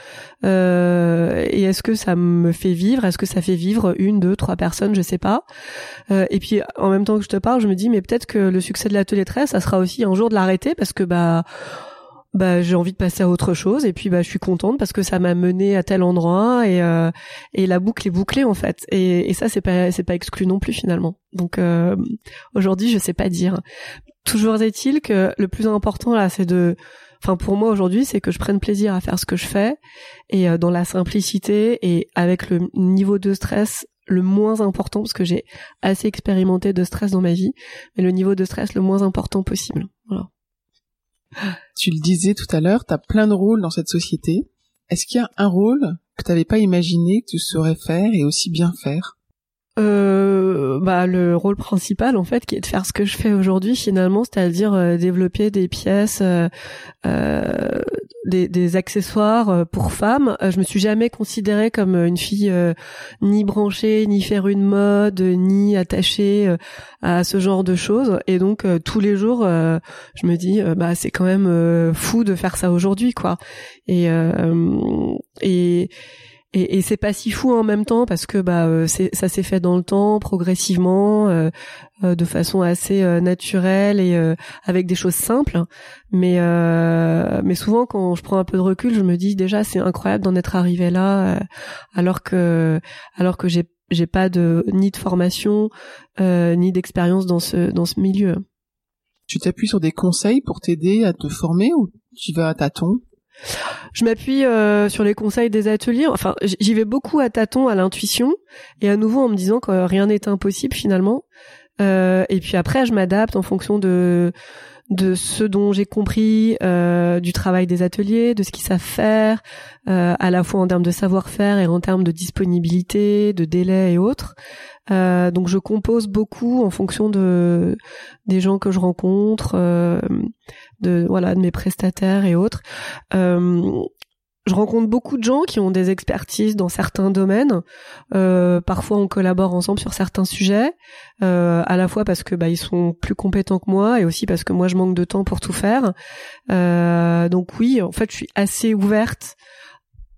euh, 0.45 1.47
et 1.49 1.63
est-ce 1.63 1.83
que 1.83 1.95
ça 1.95 2.17
me 2.17 2.53
fait 2.53 2.75
vivre 2.75 3.05
Est-ce 3.05 3.19
que 3.19 3.27
ça 3.27 3.41
fait 3.41 3.55
vivre 3.55 3.95
une, 3.99 4.21
deux, 4.21 4.37
trois 4.37 4.57
personnes 4.57 4.95
Je 4.95 5.03
sais 5.03 5.19
pas. 5.19 5.45
Euh, 6.11 6.27
et 6.31 6.39
puis 6.39 6.61
en 6.77 6.91
même 6.91 7.05
temps 7.05 7.17
que 7.17 7.25
je 7.25 7.29
te 7.29 7.39
parle, 7.39 7.61
je 7.61 7.69
me 7.69 7.75
dis 7.75 7.89
mais 7.89 8.03
peut-être 8.03 8.27
que 8.27 8.39
le 8.39 8.61
succès 8.61 8.89
de 8.89 8.95
l'atelier 8.95 9.25
13, 9.25 9.51
ça 9.51 9.61
sera 9.61 9.79
aussi 9.79 10.05
un 10.05 10.15
jour 10.15 10.29
de 10.29 10.35
l'arrêter 10.35 10.75
parce 10.75 10.93
que 10.93 11.03
bah 11.03 11.45
bah 12.37 12.61
j'ai 12.61 12.75
envie 12.75 12.93
de 12.93 12.99
passer 12.99 13.23
à 13.23 13.29
autre 13.29 13.55
chose 13.55 13.87
et 13.87 13.95
puis 13.95 14.11
bah 14.11 14.21
je 14.21 14.29
suis 14.29 14.39
contente 14.39 14.79
parce 14.79 14.93
que 14.93 15.03
ça 15.03 15.19
m'a 15.19 15.35
mené 15.35 15.75
à 15.77 15.83
tel 15.83 16.03
endroit 16.03 16.69
et 16.69 16.83
euh, 16.83 17.11
et 17.55 17.67
la 17.67 17.81
boucle 17.81 18.07
est 18.07 18.11
bouclée 18.11 18.45
en 18.45 18.55
fait. 18.55 18.85
Et, 18.93 19.33
ça 19.33 19.49
c'est 19.49 19.63
pas 19.63 19.91
c'est 19.91 20.03
pas 20.03 20.15
exclu 20.15 20.47
non 20.47 20.59
plus 20.59 20.75
finalement. 20.75 21.19
Donc 21.33 21.59
euh, 21.59 21.97
aujourd'hui 22.55 22.91
je 22.91 22.99
sais 22.99 23.15
pas 23.15 23.31
dire 23.31 23.61
Toujours 24.27 24.61
est-il 24.61 25.01
que 25.01 25.33
le 25.39 25.49
plus 25.49 25.67
important 25.69 26.15
là, 26.15 26.29
c'est 26.29 26.45
de, 26.47 26.77
enfin 27.23 27.37
pour 27.37 27.57
moi 27.57 27.71
aujourd'hui, 27.71 28.05
c'est 28.05 28.21
que 28.21 28.33
je 28.33 28.39
prenne 28.39 28.61
plaisir 28.61 28.93
à 28.93 29.01
faire 29.01 29.19
ce 29.19 29.25
que 29.25 29.37
je 29.37 29.47
fais 29.47 29.77
et 30.29 30.49
euh, 30.49 30.59
dans 30.59 30.71
la 30.71 30.85
simplicité 30.85 31.79
et 31.83 32.09
avec 32.15 32.51
le 32.51 32.69
niveau 32.75 33.19
de 33.19 33.33
stress 33.35 33.87
le 34.09 34.23
moins 34.23 34.61
important 34.61 35.01
parce 35.01 35.13
que 35.13 35.25
j'ai 35.25 35.45
assez 35.81 36.09
expérimenté 36.09 36.73
de 36.73 36.85
stress 36.85 37.13
dans 37.13 37.21
ma 37.21 37.33
vie, 37.33 37.53
mais 37.97 38.03
le 38.03 38.11
niveau 38.11 38.35
de 38.35 38.45
stress 38.45 38.75
le 38.75 38.81
moins 38.81 39.03
important 39.03 39.43
possible. 39.43 39.87
Voilà. 40.07 40.31
Tu 41.77 41.91
le 41.91 42.01
disais 42.01 42.35
tout 42.35 42.47
à 42.51 42.61
l'heure, 42.61 42.85
tu 42.85 42.95
as 42.95 42.99
plein 42.99 43.27
de 43.27 43.35
rôles 43.35 43.61
dans 43.61 43.71
cette 43.71 43.89
société. 43.89 44.49
Est-ce 44.89 45.07
qu'il 45.07 45.21
y 45.21 45.25
a 45.25 45.31
un 45.37 45.49
rôle 45.49 45.99
que 46.17 46.25
tu 46.25 46.31
n'avais 46.31 46.45
pas 46.45 46.59
imaginé 46.59 47.23
que 47.23 47.31
tu 47.31 47.39
saurais 47.39 47.75
faire 47.75 48.11
et 48.13 48.25
aussi 48.25 48.51
bien 48.51 48.73
faire? 48.83 49.16
Euh, 49.79 50.81
bah 50.81 51.07
le 51.07 51.37
rôle 51.37 51.57
principal 51.57 52.17
en 52.17 52.25
fait 52.25 52.47
qui 52.47 52.57
est 52.57 52.61
de 52.61 52.67
faire 52.67 52.87
ce 52.87 52.95
que 52.95 53.05
je 53.05 53.17
fais 53.17 53.33
aujourd'hui 53.33 53.77
finalement 53.77 54.25
c'est-à-dire 54.25 54.73
euh, 54.73 54.97
développer 54.97 55.51
des 55.51 55.69
pièces 55.69 56.21
euh, 56.23 56.49
euh 57.05 57.83
des, 58.29 58.49
des, 58.49 58.75
accessoires 58.75 59.51
euh, 59.51 59.65
pour 59.65 59.93
femmes. 59.93 60.37
Je 60.43 60.59
me 60.59 60.65
suis 60.65 60.81
jamais 60.81 61.11
considérée 61.11 61.71
comme 61.71 61.95
une 61.95 62.17
fille 62.17 62.53
ni 63.23 63.45
branchée 63.45 64.05
ni 64.09 64.21
faire 64.21 64.49
une 64.49 64.65
mode 64.65 65.21
ni 65.21 65.77
attachée 65.77 66.53
à 67.03 67.23
ce 67.23 67.39
genre 67.39 67.63
de 67.63 67.77
choses. 67.77 68.19
Et 68.27 68.41
donc 68.41 68.67
tous 68.85 68.99
les 68.99 69.15
jours 69.15 69.45
je 69.45 70.27
me 70.27 70.35
dis 70.35 70.61
bah 70.77 70.97
c'est 70.97 71.13
quand 71.13 71.25
même 71.25 71.95
fou 71.95 72.25
de 72.25 72.35
faire 72.35 72.57
ça 72.57 72.73
aujourd'hui 72.73 73.13
quoi. 73.13 73.37
Et 73.87 74.09
et 75.41 75.89
et, 76.57 76.79
et 76.79 76.83
c'est 76.83 76.97
pas 76.97 77.13
si 77.13 77.31
fou 77.31 77.53
en 77.53 77.63
même 77.63 77.85
temps 77.85 78.07
parce 78.07 78.25
que 78.25 78.39
bah 78.39 78.67
euh, 78.67 78.87
ça 78.87 79.29
s'est 79.29 79.43
fait 79.43 79.61
dans 79.61 79.77
le 79.77 79.83
temps 79.83 80.19
progressivement 80.19 81.29
euh, 81.29 81.51
euh, 82.03 82.15
de 82.15 82.25
façon 82.25 82.63
assez 82.63 83.03
naturelle 83.21 84.01
et 84.01 84.35
avec 84.65 84.87
des 84.87 84.95
choses 84.95 85.15
simples. 85.15 85.63
Mais 86.13 86.41
mais 87.43 87.55
souvent 87.55 87.85
quand 87.85 88.15
je 88.15 88.23
prends 88.23 88.39
un 88.39 88.45
peu 88.45 88.57
de 88.57 88.63
recul 88.63 88.95
je 88.95 89.03
me 89.03 89.17
dis 89.17 89.37
déjà 89.37 89.65
c'est 89.65 89.79
incroyable 89.81 90.25
d'en 90.25 90.35
être 90.35 90.57
arrivé 90.57 90.91
là 90.91 91.41
alors 91.95 92.23
que 92.23 92.81
alors 93.17 93.37
que 93.37 93.49
j'ai 93.49 93.69
j'ai 93.91 94.07
pas 94.07 94.29
de 94.29 94.65
ni 94.73 94.91
de 94.91 94.97
formation 94.97 95.69
ni 96.19 96.73
d'expérience 96.73 97.27
dans 97.27 97.41
ce 97.41 97.71
dans 97.71 97.85
ce 97.87 98.01
milieu. 98.01 98.37
Tu 99.27 99.39
t'appuies 99.39 99.69
sur 99.69 99.81
des 99.81 99.93
conseils 99.93 100.41
pour 100.41 100.61
t'aider 100.61 101.05
à 101.05 101.13
te 101.13 101.29
former 101.29 101.71
ou 101.77 101.91
tu 102.17 102.33
vas 102.33 102.49
à 102.49 102.55
tâtons? 102.55 103.01
Je 103.93 104.05
m'appuie 104.05 104.45
euh, 104.45 104.89
sur 104.89 105.05
les 105.05 105.15
conseils 105.15 105.51
des 105.51 105.69
ateliers. 105.69 106.07
Enfin, 106.07 106.35
j'y 106.43 106.75
vais 106.75 106.85
beaucoup 106.85 107.21
à 107.21 107.31
tâtons, 107.31 107.69
à 107.69 107.75
l'intuition, 107.75 108.35
et 108.81 108.89
à 108.89 108.97
nouveau 108.97 109.23
en 109.23 109.29
me 109.29 109.37
disant 109.37 109.61
que 109.61 109.71
rien 109.87 110.07
n'est 110.07 110.29
impossible 110.29 110.75
finalement. 110.75 111.25
Euh, 111.81 112.25
et 112.29 112.41
puis 112.41 112.57
après, 112.57 112.87
je 112.87 112.93
m'adapte 112.93 113.37
en 113.37 113.43
fonction 113.43 113.79
de 113.79 114.33
de 114.89 115.17
ce 115.17 115.43
dont 115.43 115.73
j'ai 115.73 115.85
compris 115.85 116.57
euh, 116.63 117.19
du 117.19 117.33
travail 117.33 117.67
des 117.67 117.83
ateliers, 117.83 118.37
de 118.37 118.45
ce 118.45 118.53
qu'ils 118.53 118.63
savent 118.63 118.79
faire, 118.79 119.43
à 119.89 120.31
la 120.31 120.45
fois 120.45 120.61
en 120.61 120.69
termes 120.69 120.85
de 120.85 120.93
savoir-faire 120.93 121.59
et 121.59 121.67
en 121.67 121.81
termes 121.81 122.05
de 122.05 122.13
disponibilité, 122.13 123.33
de 123.33 123.45
délai 123.45 123.95
et 123.95 123.99
autres. 123.99 124.37
Euh, 124.91 125.31
donc 125.31 125.49
je 125.49 125.59
compose 125.59 126.07
beaucoup 126.07 126.65
en 126.65 126.71
fonction 126.71 127.09
de 127.09 127.77
des 128.27 128.41
gens 128.41 128.59
que 128.59 128.71
je 128.71 128.79
rencontre, 128.79 129.53
euh, 129.55 130.01
de 130.81 131.07
voilà 131.09 131.35
de 131.35 131.41
mes 131.41 131.51
prestataires 131.51 132.25
et 132.25 132.35
autres. 132.35 132.63
Euh, 133.15 133.83
je 134.47 134.55
rencontre 134.55 134.87
beaucoup 134.87 135.19
de 135.19 135.25
gens 135.25 135.43
qui 135.43 135.59
ont 135.59 135.73
des 135.73 135.91
expertises 135.91 136.55
dans 136.55 136.69
certains 136.69 137.11
domaines. 137.11 137.63
Euh, 138.15 138.61
parfois, 138.61 138.99
on 138.99 139.09
collabore 139.09 139.55
ensemble 139.55 139.81
sur 139.81 139.93
certains 139.93 140.25
sujets, 140.25 140.73
euh, 141.23 141.65
à 141.67 141.77
la 141.77 141.89
fois 141.89 142.05
parce 142.05 142.23
que 142.23 142.37
bah, 142.37 142.49
ils 142.49 142.57
sont 142.57 142.95
plus 142.95 143.17
compétents 143.17 143.59
que 143.59 143.69
moi 143.69 144.01
et 144.01 144.05
aussi 144.05 144.25
parce 144.25 144.45
que 144.45 144.53
moi 144.53 144.69
je 144.69 144.77
manque 144.77 144.95
de 144.95 145.05
temps 145.05 145.25
pour 145.25 145.41
tout 145.41 145.53
faire. 145.53 145.93
Euh, 146.53 147.29
donc 147.29 147.59
oui, 147.59 147.83
en 147.83 147.91
fait, 147.91 148.11
je 148.11 148.17
suis 148.17 148.29
assez 148.37 148.73
ouverte 148.73 149.37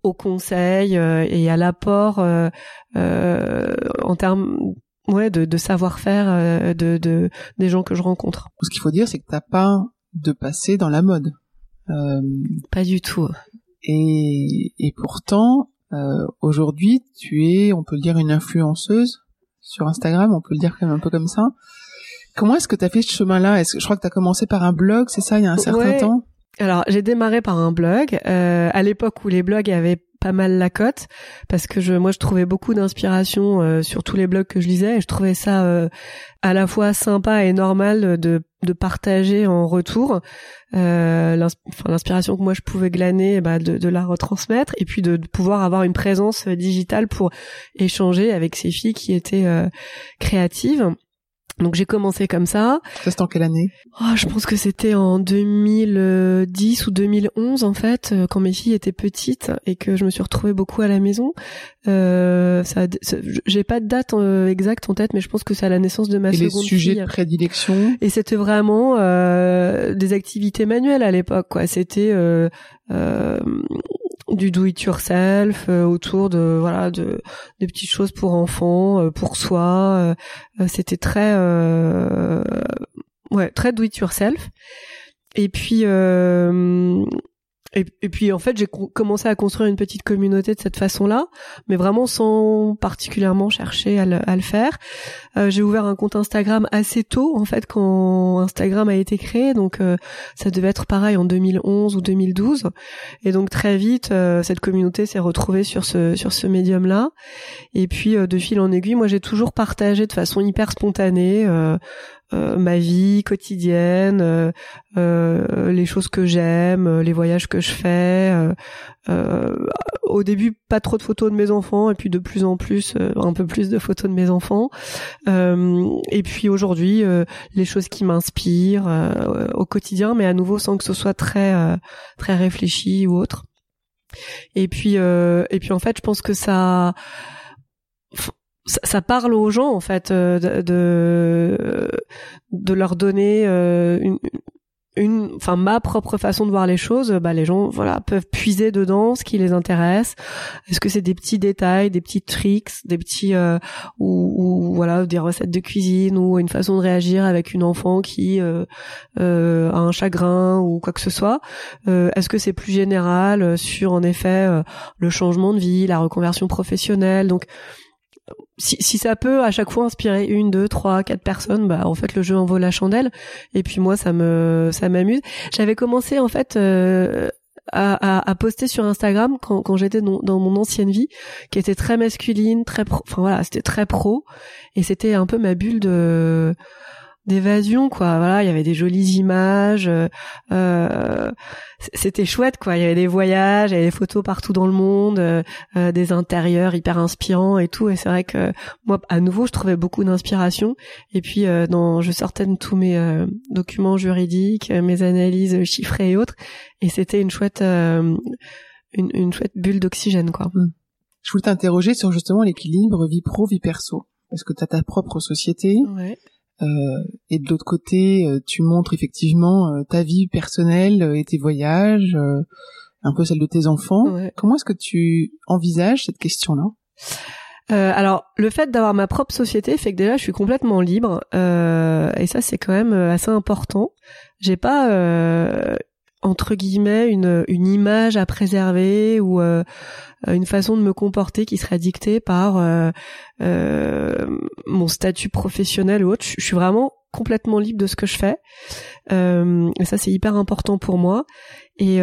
au 0.03 0.15
conseil 0.15 0.97
euh, 0.97 1.27
et 1.29 1.51
à 1.51 1.57
l'apport 1.57 2.19
euh, 2.19 2.49
euh, 2.97 3.75
en 4.03 4.17
termes 4.17 4.59
ouais 5.07 5.31
de, 5.31 5.45
de 5.45 5.57
savoir-faire 5.57 6.75
de, 6.75 6.99
de 6.99 7.31
des 7.59 7.69
gens 7.69 7.83
que 7.83 7.95
je 7.95 8.03
rencontre. 8.03 8.49
Ce 8.63 8.71
qu'il 8.71 8.81
faut 8.81 8.91
dire, 8.91 9.09
c'est 9.09 9.19
que 9.19 9.27
t'as 9.29 9.41
pas 9.41 9.83
de 10.15 10.33
passé 10.33 10.77
dans 10.77 10.91
la 10.91 11.03
mode. 11.03 11.33
Pas 12.71 12.85
du 12.85 13.01
tout. 13.01 13.29
Et, 13.83 14.75
et 14.79 14.93
pourtant, 14.97 15.71
aujourd'hui, 16.43 17.03
tu 17.17 17.47
es, 17.51 17.73
on 17.73 17.85
peut 17.85 17.97
le 17.97 18.03
dire, 18.03 18.19
une 18.19 18.31
influenceuse 18.31 19.21
sur 19.61 19.87
Instagram, 19.87 20.35
on 20.35 20.41
peut 20.41 20.53
le 20.55 20.59
dire 20.59 20.77
quand 20.79 20.87
même 20.87 20.97
un 20.97 21.01
peu 21.01 21.11
comme 21.11 21.29
ça. 21.29 21.49
Comment 22.37 22.57
est-ce 22.57 22.69
que 22.69 22.77
tu 22.77 22.85
as 22.85 22.91
fait 22.91 23.03
ce 23.03 23.13
chemin-là? 23.13 23.61
Est-ce 23.61 23.73
que 23.73 23.81
je 23.81 23.85
crois 23.85 23.97
que 23.97 24.03
tu 24.03 24.07
as 24.07 24.11
commencé 24.11 24.47
par 24.47 24.63
un 24.63 24.73
blog, 24.73 25.09
c'est 25.09 25.23
ça, 25.23 25.39
il 25.39 25.45
y 25.45 25.47
a 25.47 25.53
un 25.53 25.57
certain 25.57 25.99
temps? 25.99 26.25
Alors, 26.59 26.85
j'ai 26.89 27.03
démarré 27.03 27.41
par 27.41 27.59
un 27.59 27.73
blog. 27.73 28.19
Euh, 28.27 28.71
à 28.73 28.83
l'époque 28.83 29.25
où 29.25 29.29
les 29.29 29.43
blogs 29.43 29.71
avaient 29.71 29.99
pas 30.21 30.33
mal 30.33 30.59
la 30.59 30.71
cote 30.71 31.07
parce 31.49 31.67
que 31.67 31.81
je 31.81 31.95
moi 31.95 32.11
je 32.11 32.19
trouvais 32.19 32.45
beaucoup 32.45 32.75
d'inspiration 32.75 33.61
euh, 33.61 33.83
sur 33.83 34.03
tous 34.03 34.17
les 34.17 34.27
blogs 34.27 34.47
que 34.47 34.61
je 34.61 34.67
lisais 34.67 34.97
et 34.97 35.01
je 35.01 35.07
trouvais 35.07 35.35
ça 35.35 35.65
euh, 35.65 35.89
à 36.43 36.55
la 36.55 36.67
fois 36.67 36.93
sympa 36.93 37.45
et 37.45 37.53
normal 37.53 38.19
de 38.19 38.43
de 38.65 38.73
partager 38.73 39.47
en 39.47 39.69
retour 39.69 40.21
euh, 40.75 41.37
l'inspiration 41.87 42.37
que 42.37 42.43
moi 42.43 42.55
je 42.55 42.63
pouvais 42.63 42.91
glaner 42.91 43.41
bah, 43.41 43.61
de, 43.61 43.79
de 43.79 43.89
la 43.89 44.05
retransmettre 44.05 44.75
et 44.79 44.85
puis 44.85 45.01
de, 45.01 45.17
de, 45.17 45.29
pouvoir 45.29 45.63
avoir 45.63 45.85
une 45.85 45.93
présence 45.93 46.49
digitale 46.49 47.07
pour 47.07 47.31
échanger 47.77 48.33
avec 48.33 48.57
ces 48.57 48.73
filles 48.73 48.95
qui 48.95 49.15
étaient 49.15 49.47
créatives 50.19 50.93
donc 51.61 51.75
j'ai 51.75 51.85
commencé 51.85 52.27
comme 52.29 52.47
ça. 52.47 52.81
Ça 53.03 53.11
c'était 53.11 53.23
en 53.23 53.27
quelle 53.27 53.43
année? 53.43 53.69
Oh, 54.01 54.15
Je 54.15 54.27
pense 54.27 54.47
que 54.47 54.57
c'était 54.57 54.95
en 54.95 55.19
2010 55.19 56.87
ou 56.87 56.91
2011 56.91 57.65
en 57.65 57.75
fait, 57.75 58.11
euh, 58.13 58.27
quand 58.29 58.41
mes 58.41 58.53
filles 58.53 58.75
étaient 58.75 58.93
petites 58.93 59.51
et 59.67 59.77
que 59.77 59.97
je 59.97 60.05
me 60.05 60.11
suis 60.11 60.23
retrouvée 60.23 60.53
beaucoup 60.53 60.83
à 60.83 60.89
la 60.89 61.01
maison. 61.01 61.33
Euh, 61.87 62.65
ça, 62.65 62.87
j'ai 63.47 63.65
pas 63.65 63.81
de 63.81 63.87
date 63.87 64.13
euh, 64.15 64.49
exacte 64.49 64.89
en 64.91 64.95
tête, 64.95 65.13
mais 65.15 65.21
je 65.21 65.29
pense 65.29 65.45
que 65.45 65.55
c'est 65.55 65.67
à 65.67 65.69
la 65.69 65.79
naissance 65.79 66.09
de 66.09 66.19
ma 66.19 66.31
et 66.31 66.37
seconde 66.37 66.63
les 66.63 66.69
sujets 66.69 66.93
fille. 66.93 67.01
de 67.01 67.07
prédilection? 67.07 67.97
Et 68.01 68.11
c'était 68.11 68.37
vraiment 68.37 68.97
euh, 68.99 69.95
des 69.95 70.13
activités 70.13 70.67
manuelles 70.67 71.03
à 71.03 71.11
l'époque, 71.11 71.47
quoi. 71.49 71.67
C'était 71.67 72.11
euh, 72.13 72.49
euh, 72.91 73.39
du 74.31 74.51
do 74.51 74.65
it 74.67 74.81
yourself 74.83 75.67
euh, 75.69 75.85
autour 75.85 76.31
de 76.31 76.59
voilà 76.61 76.91
de 76.91 77.21
des 77.61 77.67
petites 77.67 77.91
choses 77.91 78.13
pour 78.13 78.35
enfants 78.35 79.01
euh, 79.01 79.11
pour 79.11 79.37
soi 79.37 80.15
euh, 80.61 80.67
c'était 80.67 80.97
très 80.97 81.35
ouais 83.31 83.51
très 83.51 83.73
do 83.73 83.83
it 83.83 83.97
yourself. 83.97 84.51
Et 85.35 85.49
puis 85.49 85.85
et, 87.75 88.09
puis 88.09 88.33
en 88.33 88.39
fait 88.39 88.57
j'ai 88.57 88.67
commencé 88.67 89.29
à 89.29 89.35
construire 89.35 89.69
une 89.69 89.77
petite 89.77 90.03
communauté 90.03 90.55
de 90.55 90.61
cette 90.61 90.79
façon-là, 90.79 91.27
mais 91.69 91.77
vraiment 91.77 92.07
sans 92.07 92.77
particulièrement 92.77 93.51
chercher 93.51 93.99
à 93.99 94.07
le, 94.07 94.41
faire. 94.41 94.79
Euh, 95.37 95.51
j'ai 95.51 95.63
ouvert 95.63 95.85
un 95.85 95.95
compte 95.95 96.17
Instagram 96.17 96.67
assez 96.73 97.05
tôt 97.05 97.37
en 97.37 97.45
fait 97.45 97.67
quand 97.67 98.41
Instagram 98.41 98.89
a 98.89 98.95
été 98.95 99.19
créé, 99.19 99.53
donc 99.53 99.81
euh, 99.81 99.97
ça 100.35 100.51
devait 100.51 100.69
être 100.69 100.87
pareil 100.87 101.17
en 101.17 101.25
2011 101.25 101.97
ou 101.97 102.01
2012. 102.01 102.71
Et 103.25 103.33
donc 103.33 103.51
très 103.51 103.77
vite 103.77 104.11
euh, 104.13 104.43
cette 104.43 104.61
communauté 104.61 105.05
s'est 105.05 105.19
retrouvée 105.19 105.65
sur 105.65 105.85
ce 105.85 106.17
sur 106.17 106.33
ce 106.33 106.47
médium-là. 106.47 107.11
Et 107.75 107.87
puis 107.87 108.17
de 108.17 108.39
fil 108.39 108.61
en 108.61 108.73
aiguille, 108.73 108.95
moi 108.95 109.09
j'ai 109.09 109.21
toujours 109.21 109.53
partagé 109.53 110.07
de 110.07 110.13
façon 110.13 110.41
hyper 110.41 110.73
spontanée 110.73 111.47
ma 112.33 112.79
vie 112.79 113.23
quotidienne, 113.25 114.21
euh, 114.21 114.53
euh, 114.97 115.73
les 115.73 115.87
choses 115.87 116.09
que 116.09 116.27
j'aime, 116.27 117.01
les 117.01 117.13
voyages 117.13 117.49
que 117.49 117.61
je 117.61 117.71
fais. 117.71 118.35
au 120.03 120.23
début, 120.23 120.53
pas 120.69 120.81
trop 120.81 120.99
de 120.99 121.03
photos 121.03 121.31
de 121.31 121.37
mes 121.37 121.51
enfants, 121.51 121.91
et 121.91 121.95
puis 121.95 122.11
de 122.11 122.19
plus 122.19 122.45
en 122.45 122.57
plus, 122.57 122.95
un 123.17 123.33
peu 123.33 123.47
plus 123.47 123.71
de 123.71 123.79
photos 123.79 124.11
de 124.11 124.15
mes 124.15 124.31
enfants. 124.31 124.69
et 125.27 126.23
puis 126.23 126.49
aujourd'hui, 126.49 127.03
les 127.55 127.65
choses 127.65 127.89
qui 127.89 128.05
m'inspirent 128.05 128.89
au 129.55 129.65
quotidien, 129.65 130.15
mais 130.15 130.27
à 130.27 130.35
nouveau 130.35 130.59
sans 130.59 130.77
que 130.77 130.85
ce 130.85 130.93
soit 130.93 131.15
très 131.15 131.79
très 132.19 132.37
réfléchi 132.37 133.07
ou 133.07 133.17
autre. 133.17 133.45
Et 134.55 134.69
puis 134.69 134.95
et 134.97 135.59
puis 135.61 135.73
en 135.73 135.79
fait, 135.79 135.97
je 135.97 136.03
pense 136.03 136.21
que 136.21 136.35
ça 136.35 136.95
ça, 138.69 139.03
parle 139.03 139.35
aux 139.35 139.51
gens 139.51 139.73
en 139.73 139.81
fait 139.81 140.11
euh, 140.11 140.39
de, 140.63 141.91
de, 142.53 142.75
leur 142.75 142.97
donner 142.97 143.47
euh, 143.47 143.99
une 144.01 144.19
une 144.99 145.31
enfin 145.37 145.57
ma 145.57 145.81
propre 145.81 146.19
façon 146.19 146.45
de 146.45 146.51
voir 146.51 146.67
les 146.67 146.77
choses. 146.77 147.13
Bah 147.13 147.33
les 147.33 147.45
gens 147.45 147.69
voilà 147.69 148.01
peuvent 148.01 148.27
puiser 148.31 148.73
dedans 148.73 149.15
ce 149.15 149.25
qui 149.25 149.39
les 149.39 149.53
intéresse. 149.53 150.15
Est-ce 150.69 150.81
que 150.81 150.89
c'est 150.89 151.03
des 151.03 151.15
petits 151.15 151.39
détails 151.39 151.91
des 151.91 152.01
petits 152.01 152.23
tricks 152.23 152.71
des 152.85 152.99
petits 152.99 153.35
euh, 153.35 153.59
ou, 153.99 154.73
voilà 154.75 155.07
des 155.07 155.19
recettes 155.19 155.51
de 155.51 155.61
cuisine 155.61 156.19
ou 156.19 156.39
une 156.39 156.49
façon 156.49 156.77
de 156.77 156.83
réagir 156.83 157.25
avec 157.25 157.55
une 157.55 157.63
enfant 157.63 158.01
qui 158.01 158.41
euh, 158.41 158.65
euh, 159.21 159.71
a 159.73 159.79
un 159.79 159.93
chagrin 159.93 160.59
ou 160.59 160.81
quoi 160.81 160.93
que 160.93 161.01
ce 161.01 161.11
soit? 161.11 161.41
Est-ce 161.87 162.29
que 162.29 162.39
c'est 162.39 162.53
plus 162.53 162.73
général 162.73 163.57
sur 163.57 163.93
en 163.93 164.03
effet 164.03 164.49
le 164.99 165.11
changement 165.11 165.55
de 165.55 165.59
vie 165.59 165.87
la 165.87 165.99
reconversion 165.99 166.49
professionnelle? 166.49 167.29
Donc 167.29 167.47
si, 168.59 168.77
si, 168.81 168.99
ça 168.99 169.17
peut 169.17 169.43
à 169.43 169.51
chaque 169.51 169.71
fois 169.71 169.85
inspirer 169.85 170.27
une, 170.27 170.51
deux, 170.51 170.69
trois, 170.69 171.03
quatre 171.03 171.23
personnes, 171.23 171.69
bah 171.69 171.83
en 171.87 171.95
fait 171.95 172.15
le 172.15 172.23
jeu 172.23 172.37
en 172.37 172.45
vaut 172.45 172.59
la 172.59 172.71
chandelle. 172.71 173.11
Et 173.55 173.63
puis 173.63 173.81
moi 173.81 173.97
ça 173.97 174.13
me 174.13 174.71
ça 174.73 174.89
m'amuse. 174.89 175.21
J'avais 175.53 175.75
commencé 175.75 176.19
en 176.19 176.29
fait 176.29 176.57
euh, 176.57 177.29
à, 177.73 178.19
à, 178.19 178.31
à, 178.31 178.35
poster 178.35 178.67
sur 178.67 178.85
Instagram 178.85 179.37
quand, 179.41 179.63
quand 179.63 179.77
j'étais 179.77 180.01
dans, 180.01 180.21
dans, 180.23 180.39
mon 180.39 180.57
ancienne 180.57 180.91
vie, 180.91 181.09
qui 181.51 181.59
était 181.59 181.75
très 181.75 181.97
masculine, 181.97 182.65
très 182.65 182.85
pro, 182.85 183.03
enfin 183.07 183.23
voilà, 183.23 183.45
c'était 183.45 183.63
très 183.63 183.87
pro, 183.87 184.25
et 184.75 184.83
c'était 184.83 185.15
un 185.15 185.27
peu 185.27 185.39
ma 185.39 185.55
bulle 185.55 185.81
de 185.81 186.55
d'évasion 187.29 187.89
quoi. 187.89 188.19
Voilà 188.19 188.43
il 188.43 188.47
y 188.47 188.51
avait 188.51 188.65
des 188.65 188.75
jolies 188.75 189.17
images 189.17 189.87
euh, 189.87 190.09
euh, 190.51 191.31
c'était 191.95 192.25
chouette 192.25 192.57
quoi. 192.57 192.77
Il 192.77 192.81
y 192.81 192.85
avait 192.85 192.95
des 192.97 193.07
voyages 193.07 193.71
il 193.71 193.75
y 193.75 193.77
avait 193.77 193.87
des 193.87 193.91
photos 193.93 194.25
partout 194.25 194.53
dans 194.53 194.67
le 194.67 194.73
monde 194.73 195.19
euh, 195.21 195.43
euh, 195.77 195.93
des 195.93 196.11
intérieurs 196.13 196.75
hyper 196.75 196.99
inspirants 196.99 197.59
et 197.59 197.69
tout. 197.69 197.89
Et 197.89 197.97
c'est 197.97 198.09
vrai 198.09 198.25
que 198.25 198.53
moi 198.87 199.01
à 199.09 199.21
nouveau 199.21 199.47
je 199.47 199.53
trouvais 199.53 199.77
beaucoup 199.77 200.03
d'inspiration. 200.03 200.75
Et 201.13 201.21
puis 201.21 201.45
dans 201.69 202.01
je 202.01 202.11
sortais 202.11 202.47
de 202.47 202.57
tous 202.57 202.75
mes 202.75 203.27
documents 203.51 203.97
juridiques 203.97 204.71
mes 204.71 205.03
analyses 205.03 205.63
chiffrées 205.65 206.11
et 206.11 206.17
autres. 206.17 206.35
Et 206.81 206.89
c'était 206.89 207.21
une 207.21 207.31
chouette 207.31 207.63
une, 207.63 209.11
une 209.15 209.33
chouette 209.33 209.53
bulle 209.55 209.81
d'oxygène 209.81 210.31
quoi. 210.31 210.51
Hmm. 210.55 210.71
je 211.23 211.33
voulais 211.33 211.43
t'interroger 211.43 211.95
sur 211.95 212.11
justement 212.11 212.43
l'équilibre 212.43 213.07
vie 213.07 213.23
pro 213.23 213.47
vie 213.47 213.61
perso. 213.61 214.07
Parce 214.31 214.45
que 214.45 214.53
tu 214.53 214.63
as 214.63 214.67
ta 214.67 214.83
propre 214.83 215.21
société? 215.21 215.77
Ouais. 215.97 216.19
euh, 216.19 216.38
et 216.61 217.39
de 217.39 217.49
l'autre 217.49 217.65
côté, 217.65 218.27
euh, 218.27 218.41
tu 218.47 218.63
montres 218.63 218.95
effectivement 218.95 219.73
euh, 219.73 219.83
ta 219.89 220.03
vie 220.03 220.27
personnelle 220.29 221.13
et 221.15 221.25
tes 221.25 221.39
voyages, 221.39 222.17
un 223.03 223.15
peu 223.15 223.25
celle 223.25 223.39
de 223.39 223.47
tes 223.47 223.67
enfants. 223.67 224.05
Comment 224.37 224.57
est-ce 224.57 224.65
que 224.65 224.73
tu 224.73 225.33
envisages 225.47 226.05
cette 226.07 226.19
question-là? 226.19 226.65
Euh, 227.71 227.93
alors, 227.95 228.25
le 228.37 228.49
fait 228.49 228.71
d'avoir 228.71 228.95
ma 228.95 229.07
propre 229.07 229.35
société 229.35 229.77
fait 229.77 229.93
que 229.93 229.99
déjà 229.99 230.17
je 230.17 230.23
suis 230.23 230.33
complètement 230.33 230.81
libre 230.81 231.21
euh, 231.35 232.11
et 232.17 232.27
ça 232.27 232.41
c'est 232.41 232.57
quand 232.57 232.73
même 232.73 232.95
assez 232.95 233.31
important. 233.31 233.93
J'ai 234.41 234.57
pas 234.57 234.91
euh, 234.91 235.77
entre 236.23 236.55
guillemets 236.55 237.09
une, 237.09 237.45
une 237.49 237.67
image 237.67 238.17
à 238.17 238.27
préserver 238.27 239.21
ou 239.21 239.41
euh, 239.41 239.63
une 240.27 240.47
façon 240.47 240.77
de 240.77 240.83
me 240.83 240.93
comporter 240.93 241.47
qui 241.47 241.57
serait 241.57 241.79
dictée 241.79 242.21
par 242.21 242.57
euh, 242.57 242.91
euh, 243.41 244.39
mon 244.67 244.89
statut 244.89 245.29
professionnel 245.29 246.05
ou 246.05 246.13
autre. 246.13 246.25
Je, 246.25 246.43
suis 246.43 246.57
vraiment 246.57 246.93
complètement 247.13 247.59
libre 247.59 247.79
de 247.79 247.87
ce 247.87 247.97
que 247.97 248.07
je 248.07 248.19
fais 248.19 248.37
et 249.11 249.85
ça 249.87 249.97
c'est 249.97 250.11
hyper 250.11 250.37
important 250.37 250.77
pour 250.77 250.99
moi 250.99 251.25
et 251.79 252.01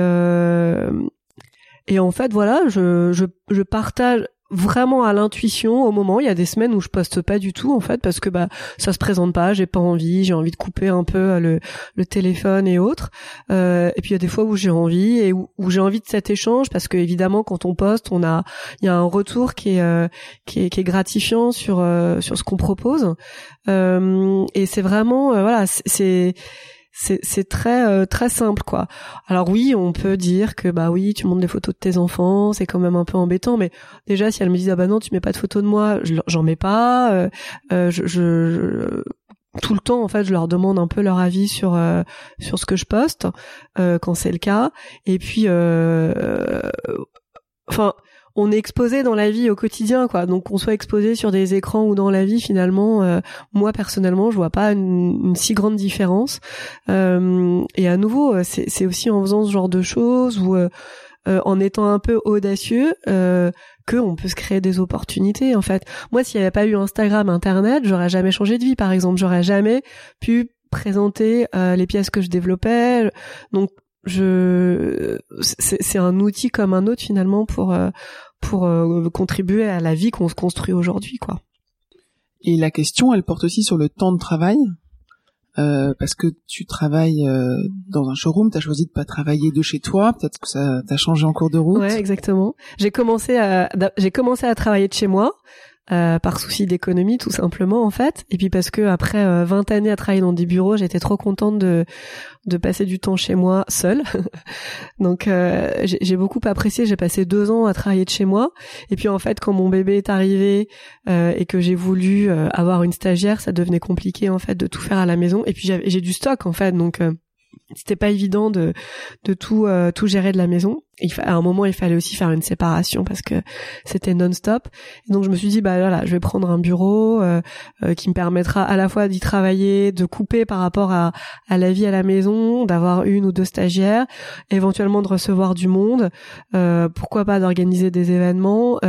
et 1.87 1.99
en 1.99 2.09
fait 2.09 2.33
voilà 2.33 2.61
je, 2.67 3.11
je, 3.13 3.25
je 3.51 3.61
partage 3.61 4.25
vraiment 4.51 5.03
à 5.03 5.13
l'intuition 5.13 5.83
au 5.83 5.91
moment. 5.91 6.19
Il 6.19 6.25
y 6.25 6.29
a 6.29 6.35
des 6.35 6.45
semaines 6.45 6.73
où 6.73 6.81
je 6.81 6.89
poste 6.89 7.21
pas 7.21 7.39
du 7.39 7.53
tout 7.53 7.73
en 7.73 7.79
fait 7.79 8.01
parce 8.01 8.19
que 8.19 8.29
bah 8.29 8.47
ça 8.77 8.93
se 8.93 8.97
présente 8.97 9.33
pas, 9.33 9.53
j'ai 9.53 9.65
pas 9.65 9.79
envie, 9.79 10.23
j'ai 10.23 10.33
envie 10.33 10.51
de 10.51 10.55
couper 10.55 10.87
un 10.87 11.03
peu 11.03 11.17
euh, 11.17 11.39
le, 11.39 11.59
le 11.95 12.05
téléphone 12.05 12.67
et 12.67 12.77
autres. 12.77 13.09
Euh, 13.51 13.91
et 13.95 14.01
puis 14.01 14.11
il 14.11 14.13
y 14.13 14.15
a 14.15 14.19
des 14.19 14.27
fois 14.27 14.43
où 14.43 14.55
j'ai 14.55 14.69
envie 14.69 15.19
et 15.19 15.33
où, 15.33 15.49
j'ai 15.69 15.79
envie 15.79 15.99
de 15.99 16.05
cet 16.07 16.29
échange 16.29 16.69
parce 16.69 16.87
que 16.87 16.97
évidemment 16.97 17.43
quand 17.43 17.65
on 17.65 17.73
poste, 17.75 18.11
on 18.11 18.23
a 18.23 18.43
il 18.81 18.85
y 18.85 18.87
a 18.87 18.95
un 18.95 19.03
retour 19.03 19.55
qui 19.55 19.77
est 19.77 19.81
euh, 19.81 20.07
qui 20.45 20.65
est, 20.65 20.69
qui 20.69 20.79
est 20.79 20.83
gratifiant 20.83 21.51
sur 21.51 21.79
euh, 21.79 22.21
sur 22.21 22.37
ce 22.37 22.43
qu'on 22.43 22.57
propose. 22.57 23.15
et 23.67 24.65
c'est 24.65 24.81
vraiment 24.81 25.29
voilà 25.31 25.65
c'est 25.67 26.35
c'est 26.97 27.49
très 27.49 27.85
euh, 27.85 28.05
très 28.05 28.29
simple 28.29 28.63
quoi. 28.63 28.87
Alors 29.27 29.49
oui, 29.49 29.73
on 29.75 29.91
peut 29.91 30.15
dire 30.15 30.55
que 30.55 30.69
bah 30.69 30.91
oui, 30.91 31.13
tu 31.13 31.27
montres 31.27 31.41
des 31.41 31.47
photos 31.47 31.75
de 31.75 31.79
tes 31.79 31.97
enfants, 31.97 32.53
c'est 32.53 32.65
quand 32.65 32.79
même 32.79 32.95
un 32.95 33.03
peu 33.03 33.17
embêtant, 33.17 33.57
mais 33.57 33.69
déjà 34.07 34.31
si 34.31 34.41
elles 34.41 34.49
me 34.49 34.55
disent 34.55 34.69
ah 34.69 34.77
bah 34.77 34.87
non, 34.87 34.99
tu 34.99 35.09
mets 35.13 35.19
pas 35.19 35.33
de 35.33 35.37
photos 35.37 35.61
de 35.61 35.67
moi, 35.67 35.99
j'en 36.27 36.43
mets 36.43 36.55
pas. 36.55 37.11
Euh, 37.11 37.29
euh 37.73 37.91
je, 37.91 38.05
je, 38.07 39.03
tout 39.61 39.73
le 39.73 39.79
temps 39.79 40.03
en 40.03 40.07
fait 40.07 40.23
je 40.23 40.31
leur 40.31 40.47
demande 40.47 40.79
un 40.79 40.87
peu 40.87 41.01
leur 41.01 41.17
avis 41.17 41.47
sur 41.47 41.75
euh, 41.75 42.03
sur 42.39 42.59
ce 42.59 42.65
que 42.65 42.75
je 42.75 42.85
poste 42.85 43.27
quand 43.75 44.13
c'est 44.13 44.31
le 44.31 44.37
cas 44.37 44.71
et 45.05 45.17
puis 45.17 45.47
enfin 47.67 47.93
on 48.35 48.51
est 48.51 48.57
exposé 48.57 49.03
dans 49.03 49.15
la 49.15 49.31
vie 49.31 49.49
au 49.49 49.55
quotidien, 49.55 50.07
quoi. 50.07 50.25
Donc 50.25 50.45
qu'on 50.45 50.57
soit 50.57 50.73
exposé 50.73 51.15
sur 51.15 51.31
des 51.31 51.53
écrans 51.55 51.85
ou 51.85 51.95
dans 51.95 52.09
la 52.09 52.25
vie, 52.25 52.41
finalement, 52.41 53.01
euh, 53.01 53.21
moi 53.53 53.71
personnellement, 53.71 54.29
je 54.29 54.35
vois 54.35 54.49
pas 54.49 54.73
une, 54.73 55.35
si 55.35 55.53
grande 55.53 55.77
différence. 55.77 56.41
Euh, 56.89 57.63
et 57.75 57.87
à 57.87 57.95
nouveau, 57.95 58.35
euh, 58.35 58.43
c'est 58.43 58.85
aussi 58.85 59.09
en 59.09 59.21
faisant 59.21 59.45
ce 59.45 59.51
genre 59.51 59.69
de 59.69 59.81
choses 59.81 60.39
ou 60.39 60.57
en 61.27 61.59
étant 61.59 61.89
un 61.91 61.97
peu 61.97 62.21
audacieux 62.23 62.93
que 63.05 63.97
on 63.97 64.15
peut 64.15 64.27
se 64.27 64.35
créer 64.35 64.61
des 64.61 64.79
opportunités. 64.79 65.55
En 65.55 65.61
fait, 65.61 65.83
moi, 66.11 66.23
s'il 66.23 66.39
n'y 66.39 66.43
avait 66.43 66.51
pas 66.51 66.65
eu 66.65 66.75
Instagram, 66.75 67.29
Internet, 67.29 67.83
j'aurais 67.85 68.09
jamais 68.09 68.31
changé 68.31 68.57
de 68.57 68.63
vie, 68.63 68.75
par 68.75 68.91
exemple. 68.91 69.17
J'aurais 69.17 69.43
jamais 69.43 69.81
pu 70.19 70.49
présenter 70.71 71.47
les 71.53 71.87
pièces 71.87 72.09
que 72.09 72.21
je 72.21 72.29
développais. 72.29 73.09
Donc 73.53 73.69
je 74.05 75.17
c'est 75.41 75.97
un 75.97 76.19
outil 76.19 76.49
comme 76.49 76.73
un 76.73 76.87
autre 76.87 77.01
finalement 77.01 77.45
pour 77.45 77.73
euh, 77.73 77.89
pour 78.45 78.65
euh, 78.65 79.09
contribuer 79.09 79.65
à 79.65 79.79
la 79.79 79.95
vie 79.95 80.11
qu'on 80.11 80.29
se 80.29 80.35
construit 80.35 80.73
aujourd'hui 80.73 81.17
quoi. 81.17 81.41
Et 82.41 82.57
la 82.57 82.69
question, 82.69 83.13
elle 83.13 83.23
porte 83.23 83.43
aussi 83.43 83.63
sur 83.63 83.77
le 83.77 83.89
temps 83.89 84.11
de 84.11 84.19
travail. 84.19 84.57
Euh, 85.57 85.93
parce 85.97 86.15
que 86.15 86.27
tu 86.47 86.65
travailles 86.65 87.25
euh, 87.25 87.55
dans 87.87 88.09
un 88.09 88.13
showroom, 88.13 88.51
tu 88.51 88.57
as 88.57 88.59
choisi 88.59 88.87
de 88.87 88.91
pas 88.91 89.05
travailler 89.05 89.51
de 89.53 89.61
chez 89.61 89.79
toi, 89.79 90.11
peut-être 90.11 90.37
que 90.37 90.49
ça 90.49 90.81
t'a 90.85 90.97
changé 90.97 91.25
en 91.25 91.31
cours 91.31 91.49
de 91.49 91.57
route. 91.57 91.79
Ouais, 91.79 91.97
exactement. 91.97 92.55
J'ai 92.77 92.91
commencé 92.91 93.37
à 93.37 93.69
j'ai 93.97 94.11
commencé 94.11 94.45
à 94.45 94.53
travailler 94.53 94.89
de 94.89 94.93
chez 94.93 95.07
moi 95.07 95.31
euh, 95.91 96.17
par 96.17 96.39
souci 96.39 96.65
d'économie 96.65 97.17
tout 97.17 97.29
simplement 97.29 97.85
en 97.85 97.91
fait. 97.91 98.25
Et 98.31 98.37
puis 98.37 98.49
parce 98.49 98.71
que 98.71 98.81
après 98.81 99.23
20 99.45 99.71
euh, 99.71 99.75
années 99.75 99.91
à 99.91 99.95
travailler 99.95 100.21
dans 100.21 100.33
des 100.33 100.45
bureaux 100.47 100.77
j'étais 100.77 100.99
trop 100.99 101.15
contente 101.15 101.59
de 101.59 101.85
de 102.47 102.57
passer 102.57 102.85
du 102.85 102.99
temps 102.99 103.15
chez 103.15 103.35
moi 103.35 103.65
seule. 103.67 104.01
Donc 104.99 105.27
euh, 105.27 105.71
j'ai 105.83 106.17
beaucoup 106.17 106.41
apprécié. 106.45 106.85
J'ai 106.85 106.95
passé 106.95 107.25
deux 107.25 107.51
ans 107.51 107.65
à 107.65 107.73
travailler 107.73 108.05
de 108.05 108.09
chez 108.09 108.25
moi. 108.25 108.51
Et 108.89 108.95
puis 108.95 109.09
en 109.09 109.19
fait 109.19 109.39
quand 109.39 109.53
mon 109.53 109.69
bébé 109.69 109.97
est 109.97 110.09
arrivé 110.09 110.69
et 111.07 111.45
que 111.45 111.59
j'ai 111.59 111.75
voulu 111.75 112.29
avoir 112.31 112.83
une 112.83 112.91
stagiaire 112.91 113.41
ça 113.41 113.51
devenait 113.51 113.79
compliqué 113.79 114.29
en 114.29 114.39
fait 114.39 114.55
de 114.55 114.67
tout 114.67 114.81
faire 114.81 114.97
à 114.97 115.05
la 115.05 115.17
maison. 115.17 115.43
Et 115.45 115.53
puis 115.53 115.71
j'ai 115.85 116.01
du 116.01 116.13
stock 116.13 116.45
en 116.45 116.51
fait. 116.51 116.71
Donc 116.71 116.99
c'était 117.73 117.95
pas 117.95 118.09
évident 118.09 118.51
de 118.51 118.73
de 119.23 119.33
tout 119.33 119.65
euh, 119.65 119.91
tout 119.91 120.07
gérer 120.07 120.31
de 120.31 120.37
la 120.37 120.47
maison. 120.47 120.81
Il 120.99 121.13
à 121.21 121.33
un 121.33 121.41
moment, 121.41 121.65
il 121.65 121.73
fallait 121.73 121.95
aussi 121.95 122.15
faire 122.15 122.31
une 122.31 122.41
séparation 122.41 123.03
parce 123.03 123.21
que 123.21 123.35
c'était 123.85 124.13
non-stop. 124.13 124.67
Et 125.09 125.13
donc 125.13 125.23
je 125.23 125.29
me 125.29 125.35
suis 125.35 125.49
dit 125.49 125.61
bah 125.61 125.77
voilà, 125.77 126.05
je 126.05 126.11
vais 126.11 126.19
prendre 126.19 126.49
un 126.49 126.59
bureau 126.59 127.21
euh, 127.21 127.41
euh, 127.83 127.93
qui 127.93 128.09
me 128.09 128.13
permettra 128.13 128.63
à 128.63 128.77
la 128.77 128.89
fois 128.89 129.07
d'y 129.07 129.19
travailler, 129.19 129.91
de 129.91 130.05
couper 130.05 130.45
par 130.45 130.59
rapport 130.59 130.91
à 130.91 131.11
la 131.49 131.71
vie 131.71 131.85
à 131.85 131.91
la 131.91 132.03
maison, 132.03 132.65
d'avoir 132.65 133.03
une 133.03 133.25
ou 133.25 133.31
deux 133.31 133.45
stagiaires, 133.45 134.05
éventuellement 134.49 135.01
de 135.01 135.07
recevoir 135.07 135.53
du 135.53 135.67
monde, 135.67 136.09
pourquoi 136.95 137.25
pas 137.25 137.39
d'organiser 137.39 137.91
des 137.91 138.11
événements. 138.11 138.79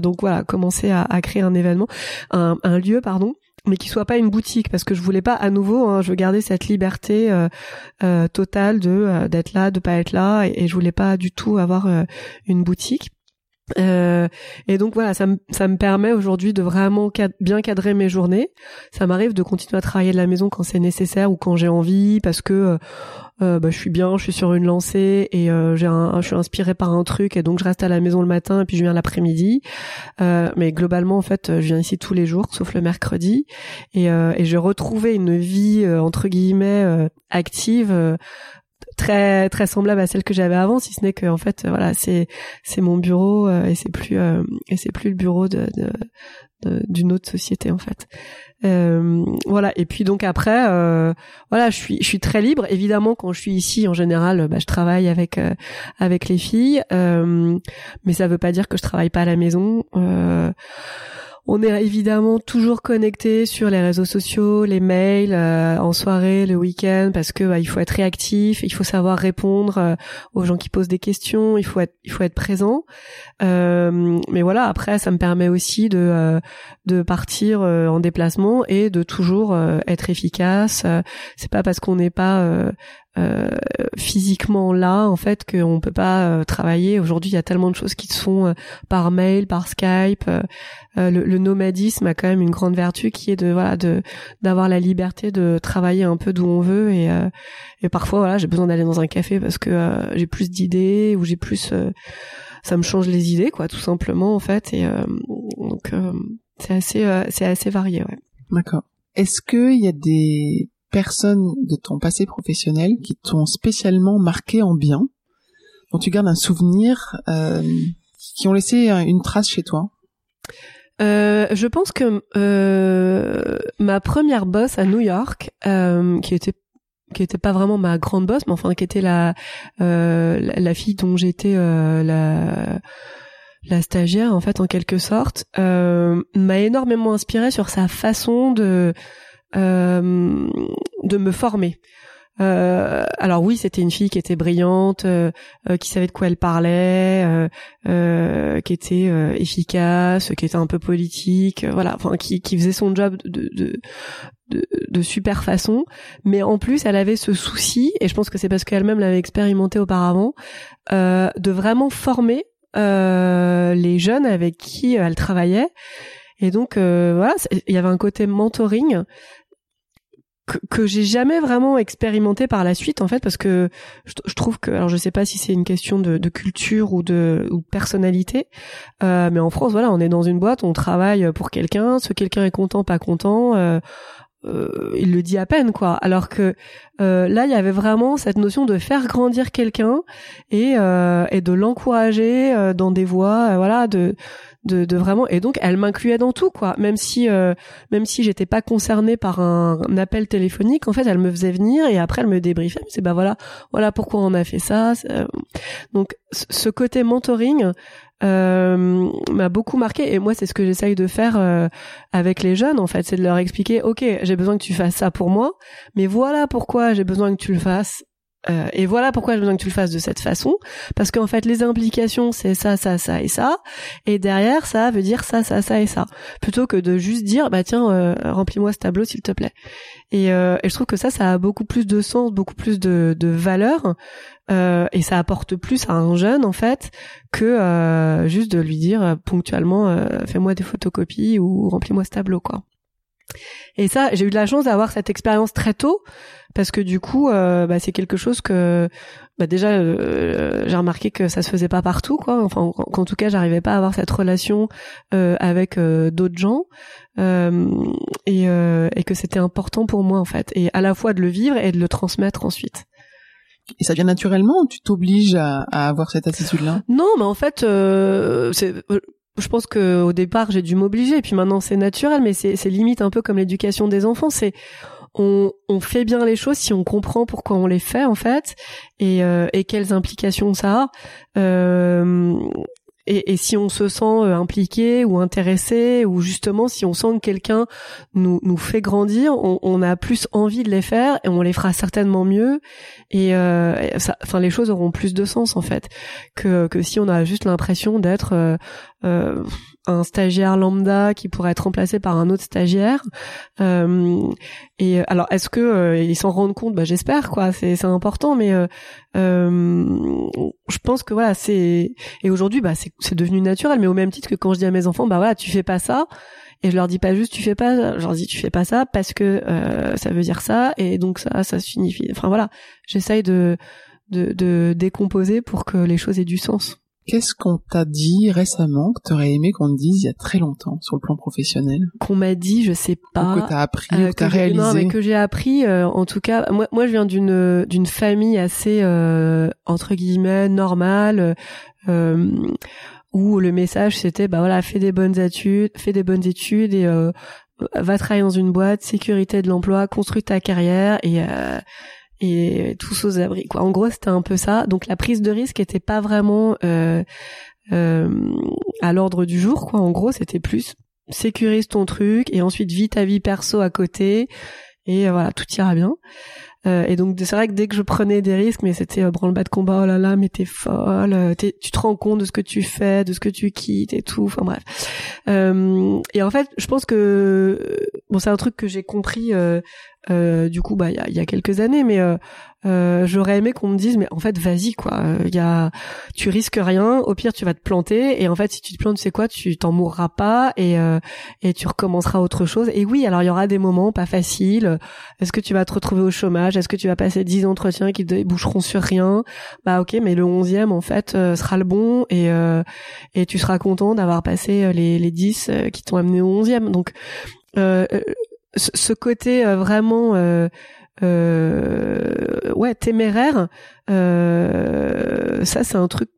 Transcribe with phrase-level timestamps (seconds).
[0.00, 1.86] donc voilà, commencer à, à créer un événement,
[2.30, 3.34] un lieu pardon
[3.66, 6.10] mais qui soit pas une boutique parce que je voulais pas à nouveau hein, je
[6.10, 7.48] veux garder cette liberté euh,
[8.02, 11.32] euh, totale de euh, d'être là de pas être là et, je voulais pas du
[11.32, 11.88] tout avoir
[12.46, 13.10] une boutique
[13.76, 18.50] et donc voilà, ça me ça me permet aujourd'hui de vraiment bien cadrer mes journées.
[18.92, 21.68] Ça m'arrive de continuer à travailler de la maison quand c'est nécessaire ou quand j'ai
[21.68, 22.78] envie, parce que
[23.42, 26.28] euh, bah, je suis bien, je suis sur une lancée et euh, j'ai un, je
[26.28, 28.64] suis inspirée par un truc et donc je reste à la maison le matin et
[28.64, 29.60] puis je viens l'après-midi.
[30.22, 33.46] Euh, mais globalement, en fait, je viens ici tous les jours, sauf le mercredi,
[33.92, 38.16] et, et j'ai retrouvé une vie entre guillemets active
[38.96, 41.94] très très semblable à celle que j'avais avant si ce n'est que en fait voilà
[41.94, 42.28] c'est
[42.62, 44.16] c'est mon bureau et c'est plus
[44.68, 45.66] et c'est plus le bureau de,
[46.88, 48.08] d'une autre société en fait
[48.64, 49.72] euh, voilà.
[49.76, 51.12] Et puis donc après, euh,
[51.50, 52.66] voilà, je suis je suis très libre.
[52.70, 55.54] Évidemment, quand je suis ici, en général, bah, je travaille avec euh,
[55.98, 59.84] avec les filles, mais ça veut pas dire que je travaille pas à la maison.
[61.48, 66.56] On est évidemment toujours connecté sur les réseaux sociaux, les mails, euh, en soirée, le
[66.56, 69.94] week-end, parce que bah, il faut être réactif, il faut savoir répondre euh,
[70.34, 72.82] aux gens qui posent des questions, il faut être, il présent.
[73.44, 76.40] Euh, mais voilà, après, ça me permet aussi de
[76.86, 79.56] de partir en déplacement et de toujours
[79.86, 80.84] être efficace.
[81.36, 82.72] C'est pas parce qu'on n'est pas
[83.18, 83.48] euh,
[83.96, 87.00] physiquement là en fait qu'on peut pas euh, travailler.
[87.00, 88.52] Aujourd'hui il y a tellement de choses qui se font euh,
[88.90, 90.30] par mail par Skype
[90.96, 94.02] le, nomadisme a quand même une grande vertu qui est de voilà de
[94.42, 96.92] d'avoir la liberté de travailler un peu d'où on veut.
[96.92, 97.08] Et
[97.82, 101.24] et parfois voilà j'ai besoin d'aller dans un café parce que j'ai plus d'idées ou
[101.24, 101.72] j'ai plus
[102.62, 104.74] ça me change les idées quoi tout simplement en fait.
[104.74, 104.86] Et
[105.58, 105.90] donc
[106.58, 108.18] c'est assez c'est assez varié ouais.
[108.50, 108.82] D'accord.
[109.14, 114.62] Est-ce que il y a des personnes de ton passé professionnel qui t'ont spécialement marqué
[114.62, 115.02] en bien,
[115.92, 117.62] dont tu gardes un souvenir, euh,
[118.36, 119.90] qui ont laissé une trace chez toi?
[121.02, 125.50] Euh, je pense que euh, ma première boss à New York,
[126.22, 126.54] qui était
[127.14, 129.34] qui était pas vraiment ma grande boss, mais enfin qui était la
[129.78, 132.80] la, fille dont j'étais la
[133.68, 138.92] la stagiaire en fait en quelque sorte, m'a énormément inspirée sur sa façon de euh,
[139.54, 141.78] de me former.
[142.40, 145.30] Euh, alors oui, c'était une fille qui était brillante, euh,
[145.70, 147.48] euh qui savait de quoi elle parlait,
[147.88, 152.94] euh, qui était efficace, qui était un peu politique, voilà, enfin qui, qui faisait son
[152.94, 153.80] job de, de,
[154.50, 155.84] de, de, super façon.
[156.24, 159.18] Mais en plus, elle avait ce souci, et je pense que c'est parce qu'elle-même l'avait
[159.18, 160.34] expérimenté auparavant,
[160.90, 165.68] de vraiment former les jeunes avec qui elle travaillait.
[166.38, 167.34] Et donc voilà,
[167.66, 169.04] il y avait un côté mentoring
[170.46, 173.68] que, que j'ai jamais vraiment expérimenté par la suite en fait parce que
[174.04, 177.02] je, trouve que alors je sais pas si c'est une question de, de, culture ou
[177.02, 178.46] de, ou personnalité
[179.02, 182.12] euh, mais en France voilà on est dans une boîte on travaille pour quelqu'un ce
[182.12, 183.80] quelqu'un est content pas content euh,
[184.46, 185.94] euh, il le dit à peine quoi.
[185.94, 186.54] Alors que
[187.00, 190.02] euh, là il y avait vraiment cette notion de faire grandir quelqu'un
[190.50, 194.14] et euh, et de l'encourager euh, dans des voies voilà de
[194.66, 196.74] de, de vraiment et donc elle m'incluait dans tout quoi.
[196.78, 197.54] Même si euh,
[197.90, 201.86] même si j'étais pas concernée par un, appel téléphonique en fait elle me faisait venir
[201.86, 203.36] et après elle me débriefait c'est bah voilà
[203.72, 204.92] voilà pourquoi on a fait ça.
[205.10, 205.26] Euh,
[205.92, 207.72] donc ce côté mentoring
[208.22, 211.68] euh, m'a beaucoup marqué et moi c'est ce que j'essaye de faire euh,
[212.12, 213.04] avec les jeunes en fait.
[213.04, 215.52] C'est de leur expliquer ok j'ai besoin que tu fasses ça pour moi
[215.94, 218.02] mais voilà pourquoi j'ai besoin que tu le fasses
[218.48, 220.56] euh, et voilà pourquoi j'ai besoin que tu le fasses de cette façon,
[220.94, 223.58] parce qu'en fait les implications c'est ça, ça, ça et ça,
[224.06, 226.06] et derrière ça veut dire ça, ça, ça et ça,
[226.40, 229.52] plutôt que de juste dire bah tiens euh, remplis-moi ce tableau s'il te plaît.
[230.12, 232.78] Et, euh, et, je trouve que ça, ça a beaucoup plus de sens, beaucoup plus
[232.78, 233.96] de, de valeur,
[234.52, 236.90] euh, et ça apporte plus à un jeune en fait
[237.32, 242.62] que juste de lui dire ponctuellement fais-moi des photocopies ou remplis-moi ce tableau quoi.
[243.76, 246.02] Et ça, j'ai eu de la chance d'avoir cette expérience très tôt
[246.54, 248.88] parce que du coup, euh, bah, c'est quelque chose que
[249.38, 252.42] bah, déjà euh, j'ai remarqué que ça se faisait pas partout, quoi.
[252.42, 254.68] Enfin, qu'en tout cas, j'arrivais pas à avoir cette relation
[255.12, 256.64] euh, avec d'autres gens
[257.18, 261.28] et, et que c'était important pour moi en fait, et à la fois de le
[261.28, 262.84] vivre et de le transmettre ensuite.
[263.80, 266.82] Et ça vient naturellement ou tu t'obliges à, à, avoir cette attitude-là?
[266.88, 267.60] Non, mais en fait,
[268.52, 268.74] c'est
[269.38, 273.02] je pense que au départ j'ai dû m'obliger, puis maintenant c'est naturel, mais c'est limite
[273.02, 274.30] un peu comme l'éducation des enfants.
[274.30, 274.52] C'est
[275.18, 278.54] on, on, fait bien les choses si on comprend pourquoi on les fait en fait
[278.98, 280.88] et, euh, et quelles implications ça a.
[281.38, 282.38] Euh,
[283.06, 287.14] et, et, si on se sent euh, impliqué ou intéressé ou justement si on sent
[287.14, 287.66] que quelqu'un
[288.14, 291.52] nous, nous fait grandir, on, on, a plus envie de les faire et on les
[291.52, 292.60] fera certainement mieux.
[293.10, 293.90] Et euh,
[294.22, 295.88] enfin les choses auront plus de sens en fait
[296.34, 298.56] que, que si on a juste l'impression d'être euh,
[299.04, 299.44] euh,
[299.86, 303.02] un stagiaire lambda qui pourrait être remplacé par un autre stagiaire.
[303.60, 304.30] Euh,
[304.78, 306.74] et alors, est-ce que euh, ils s'en rendent compte?
[306.74, 307.52] Bah, j'espère, quoi.
[307.52, 308.66] C'est important, mais euh,
[309.14, 313.78] je pense que voilà, c'est et aujourd'hui, bah, c'est devenu naturel.
[313.80, 315.62] Mais au même titre que quand je dis à mes enfants, bah voilà, tu fais
[315.62, 316.06] pas ça.
[316.62, 318.64] Et je leur dis pas juste tu fais pas, je leur dis tu fais pas
[318.64, 319.42] ça parce que
[319.96, 322.08] ça veut dire ça et donc ça ça signifie.
[322.10, 322.48] Enfin voilà,
[322.88, 323.58] j'essaye de,
[324.08, 326.78] de de décomposer pour que les choses aient du sens.
[327.06, 330.38] Qu'est-ce qu'on t'a dit récemment que t'aurais aimé qu'on te dise il y a très
[330.38, 331.80] longtemps sur le plan professionnel?
[332.00, 333.36] Qu'on m'a dit, je sais pas.
[333.36, 334.60] Ou que t'as appris, euh, ou que t'as réalisé.
[334.60, 335.64] Non, mais que j'ai appris.
[335.64, 340.48] Euh, en tout cas, moi, moi, je viens d'une d'une famille assez euh, entre guillemets
[340.48, 341.36] normale.
[341.88, 342.32] Euh,
[343.12, 346.84] où le message c'était bah voilà fais des bonnes études fais des bonnes études et
[347.74, 351.22] va travailler dans une boîte sécurité de l'emploi construis ta carrière et
[352.20, 353.62] et tous aux abris quoi.
[353.62, 354.66] En gros c'était un peu ça.
[354.66, 357.02] Donc la prise de risque était pas vraiment euh,
[357.72, 358.08] euh,
[358.82, 359.80] à l'ordre du jour quoi.
[359.80, 360.74] En gros c'était plus
[361.08, 364.28] sécurise ton truc et ensuite vis ta vie perso à côté
[364.86, 365.94] et voilà tout ira bien.
[366.66, 369.10] Euh, et donc c'est vrai que dès que je prenais des risques, mais c'était euh,
[369.10, 372.24] branle-bas de combat, oh là là, mais t'es folle, euh, tu te rends compte de
[372.24, 374.62] ce que tu fais, de ce que tu quittes et tout, enfin bref.
[376.14, 377.78] Et en fait, je pense que
[378.10, 379.32] bon, c'est un truc que j'ai compris
[380.08, 382.16] euh, du coup bah il y a, y a, quelques années mais euh,
[382.64, 385.02] euh, j'aurais aimé qu'on me dise mais en fait vas-y quoi.
[385.24, 385.70] Il y a
[386.14, 386.98] tu risques rien.
[386.98, 388.22] Au pire tu vas te planter.
[388.22, 389.26] Et en fait si tu te plantes tu quoi?
[389.28, 390.76] Tu t'en mourras pas et
[391.42, 392.70] et tu recommenceras autre chose.
[392.72, 394.78] Et oui alors il y aura des moments pas faciles.
[395.20, 396.56] Est-ce que tu vas te retrouver au chômage?
[396.56, 399.24] Est-ce que tu vas passer dix entretiens qui déboucheront sur rien?
[399.64, 402.28] Bah ok mais le onzième en fait sera le bon et
[403.14, 406.70] et tu seras content d'avoir passé les les dix qui t'ont amené au onzième.
[406.70, 406.92] Donc
[407.58, 407.86] euh,
[408.56, 410.48] ce côté euh, vraiment euh,
[411.02, 413.48] euh, ouais téméraire
[413.90, 416.08] euh, ça c'est un truc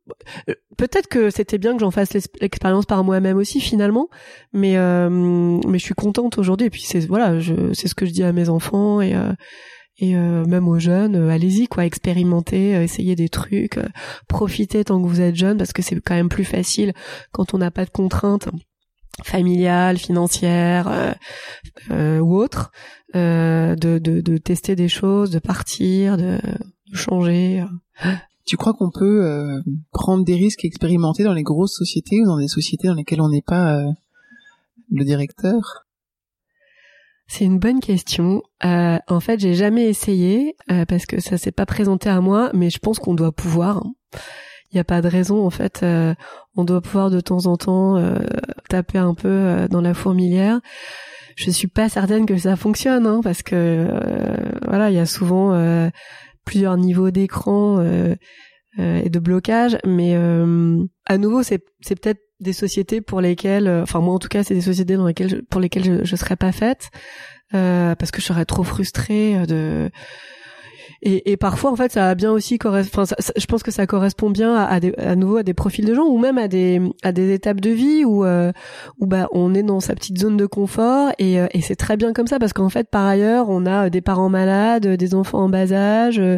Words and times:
peut-être 0.77 1.07
que 1.07 1.29
c'était 1.29 1.57
bien 1.57 1.73
que 1.73 1.81
j'en 1.81 1.91
fasse 1.91 2.13
l'expérience 2.39 2.85
par 2.85 3.03
moi-même 3.03 3.37
aussi 3.37 3.59
finalement 3.59 4.07
mais 4.53 4.77
mais 4.79 5.79
je 5.79 5.83
suis 5.83 5.95
contente 5.95 6.37
aujourd'hui 6.37 6.67
et 6.67 6.69
puis 6.69 6.83
c'est 6.83 7.05
voilà 7.07 7.39
c'est 7.73 7.87
ce 7.87 7.95
que 7.95 8.05
je 8.05 8.11
dis 8.11 8.23
à 8.23 8.31
mes 8.31 8.47
enfants 8.47 9.01
et 9.01 9.13
et 9.97 10.15
même 10.15 10.69
aux 10.69 10.79
jeunes 10.79 11.29
allez-y 11.29 11.67
quoi 11.67 11.85
expérimentez 11.85 12.71
essayez 12.81 13.17
des 13.17 13.27
trucs 13.27 13.77
profitez 14.29 14.85
tant 14.85 15.01
que 15.01 15.07
vous 15.07 15.19
êtes 15.19 15.35
jeune 15.35 15.57
parce 15.57 15.73
que 15.73 15.81
c'est 15.81 15.99
quand 15.99 16.15
même 16.15 16.29
plus 16.29 16.45
facile 16.45 16.93
quand 17.33 17.53
on 17.53 17.57
n'a 17.57 17.69
pas 17.69 17.83
de 17.83 17.89
contraintes 17.89 18.47
familiale, 19.23 19.97
financière 19.97 20.87
euh, 20.87 21.13
euh, 21.91 22.19
ou 22.19 22.35
autre, 22.35 22.71
euh, 23.15 23.75
de, 23.75 23.97
de, 23.97 24.21
de, 24.21 24.37
tester 24.37 24.75
des 24.75 24.89
choses, 24.89 25.31
de 25.31 25.39
partir, 25.39 26.17
de, 26.17 26.39
de 26.91 26.95
changer. 26.95 27.63
Tu 28.45 28.57
crois 28.57 28.73
qu'on 28.73 28.91
peut 28.91 29.25
euh, 29.25 29.61
prendre 29.91 30.23
des 30.23 30.35
risques 30.35 30.65
expérimentés 30.65 31.23
dans 31.23 31.33
les 31.33 31.43
grosses 31.43 31.75
sociétés 31.75 32.19
ou 32.21 32.25
dans 32.25 32.39
des 32.39 32.47
sociétés 32.47 32.87
dans 32.87 32.95
lesquelles 32.95 33.21
on 33.21 33.29
n'est 33.29 33.43
pas 33.43 33.75
euh, 33.75 33.91
le 34.91 35.05
directeur? 35.05 35.85
C'est 37.27 37.45
une 37.45 37.59
bonne 37.59 37.79
question. 37.79 38.41
Euh, 38.65 38.97
en 39.07 39.19
fait, 39.19 39.39
j'ai 39.39 39.53
jamais 39.53 39.85
essayé 39.85 40.55
parce 40.87 41.05
que 41.05 41.19
ça 41.19 41.37
s'est 41.37 41.51
pas 41.51 41.67
présenté 41.67 42.09
à 42.09 42.21
moi, 42.21 42.49
mais 42.55 42.71
je 42.71 42.79
pense 42.79 42.97
qu'on 42.97 43.13
doit 43.13 43.31
pouvoir 43.31 43.83
il 44.71 44.75
n'y 44.75 44.79
a 44.79 44.83
pas 44.83 45.01
de 45.01 45.07
raison 45.07 45.45
en 45.45 45.49
fait. 45.49 45.81
Euh, 45.83 46.13
on 46.55 46.63
doit 46.63 46.81
pouvoir 46.81 47.09
de 47.09 47.19
temps 47.19 47.47
en 47.47 47.57
temps 47.57 47.97
euh, 47.97 48.19
taper 48.69 48.99
un 48.99 49.13
peu 49.13 49.27
euh, 49.27 49.67
dans 49.67 49.81
la 49.81 49.93
fourmilière. 49.93 50.59
Je 51.35 51.49
suis 51.49 51.67
pas 51.67 51.89
certaine 51.89 52.25
que 52.25 52.37
ça 52.37 52.55
fonctionne 52.55 53.07
hein, 53.07 53.21
parce 53.23 53.41
que 53.43 53.87
voilà, 54.67 54.89
il 54.89 54.95
y 54.95 54.99
a 54.99 55.05
souvent 55.05 55.57
plusieurs 56.43 56.75
niveaux 56.75 57.11
d'écran 57.11 57.81
et 58.77 59.09
de 59.09 59.19
blocage, 59.19 59.77
mais 59.85 60.17
à 61.05 61.17
nouveau 61.17 61.41
c'est 61.41 61.63
c'est 61.79 61.97
peut-être 61.97 62.19
des 62.41 62.51
sociétés 62.51 62.99
pour 62.99 63.21
lesquelles, 63.21 63.69
enfin 63.69 64.01
moi 64.01 64.15
en 64.15 64.19
tout 64.19 64.27
cas 64.27 64.43
c'est 64.43 64.53
des 64.53 64.59
sociétés 64.59 64.97
dans 64.97 65.07
lesquelles 65.07 65.43
pour 65.49 65.61
lesquelles 65.61 65.85
je, 65.85 66.03
je 66.03 66.15
serais 66.17 66.35
pas 66.35 66.51
faite 66.51 66.89
parce 67.51 68.11
que 68.11 68.19
je 68.19 68.25
serais 68.25 68.43
trop 68.43 68.63
frustrée 68.63 69.47
de 69.47 69.89
et, 71.01 71.31
et, 71.31 71.37
parfois 71.37 71.71
en 71.71 71.75
fait 71.77 71.93
ça 71.93 72.09
a 72.09 72.15
bien 72.15 72.31
aussi 72.31 72.59
enfin 72.65 72.81
je 72.83 73.45
pense 73.45 73.63
que 73.63 73.71
ça 73.71 73.87
correspond 73.87 74.29
bien 74.29 74.55
à, 74.55 74.79
des, 74.81 74.93
à, 74.97 75.15
nouveau 75.15 75.37
à 75.37 75.43
des 75.43 75.53
profils 75.53 75.85
de 75.85 75.93
gens 75.93 76.05
ou 76.05 76.17
même 76.17 76.37
à 76.37 76.49
des 76.49 76.81
à 77.03 77.13
des 77.13 77.33
étapes 77.33 77.61
de 77.61 77.69
vie 77.69 78.03
où 78.03 78.25
euh, 78.25 78.51
où 78.99 79.05
bah 79.07 79.29
on 79.31 79.53
est 79.53 79.63
dans 79.63 79.79
sa 79.79 79.95
petite 79.95 80.17
zone 80.17 80.35
de 80.35 80.45
confort 80.45 81.11
et, 81.17 81.39
euh, 81.39 81.47
et 81.51 81.61
c'est 81.61 81.77
très 81.77 81.95
bien 81.95 82.11
comme 82.11 82.27
ça 82.27 82.37
parce 82.37 82.51
qu'en 82.51 82.67
fait 82.67 82.89
par 82.89 83.05
ailleurs 83.05 83.47
on 83.49 83.65
a 83.65 83.89
des 83.89 84.01
parents 84.01 84.27
malades 84.27 84.87
des 84.87 85.15
enfants 85.15 85.43
en 85.43 85.49
bas 85.49 85.71
âge 85.71 86.19
euh, 86.19 86.37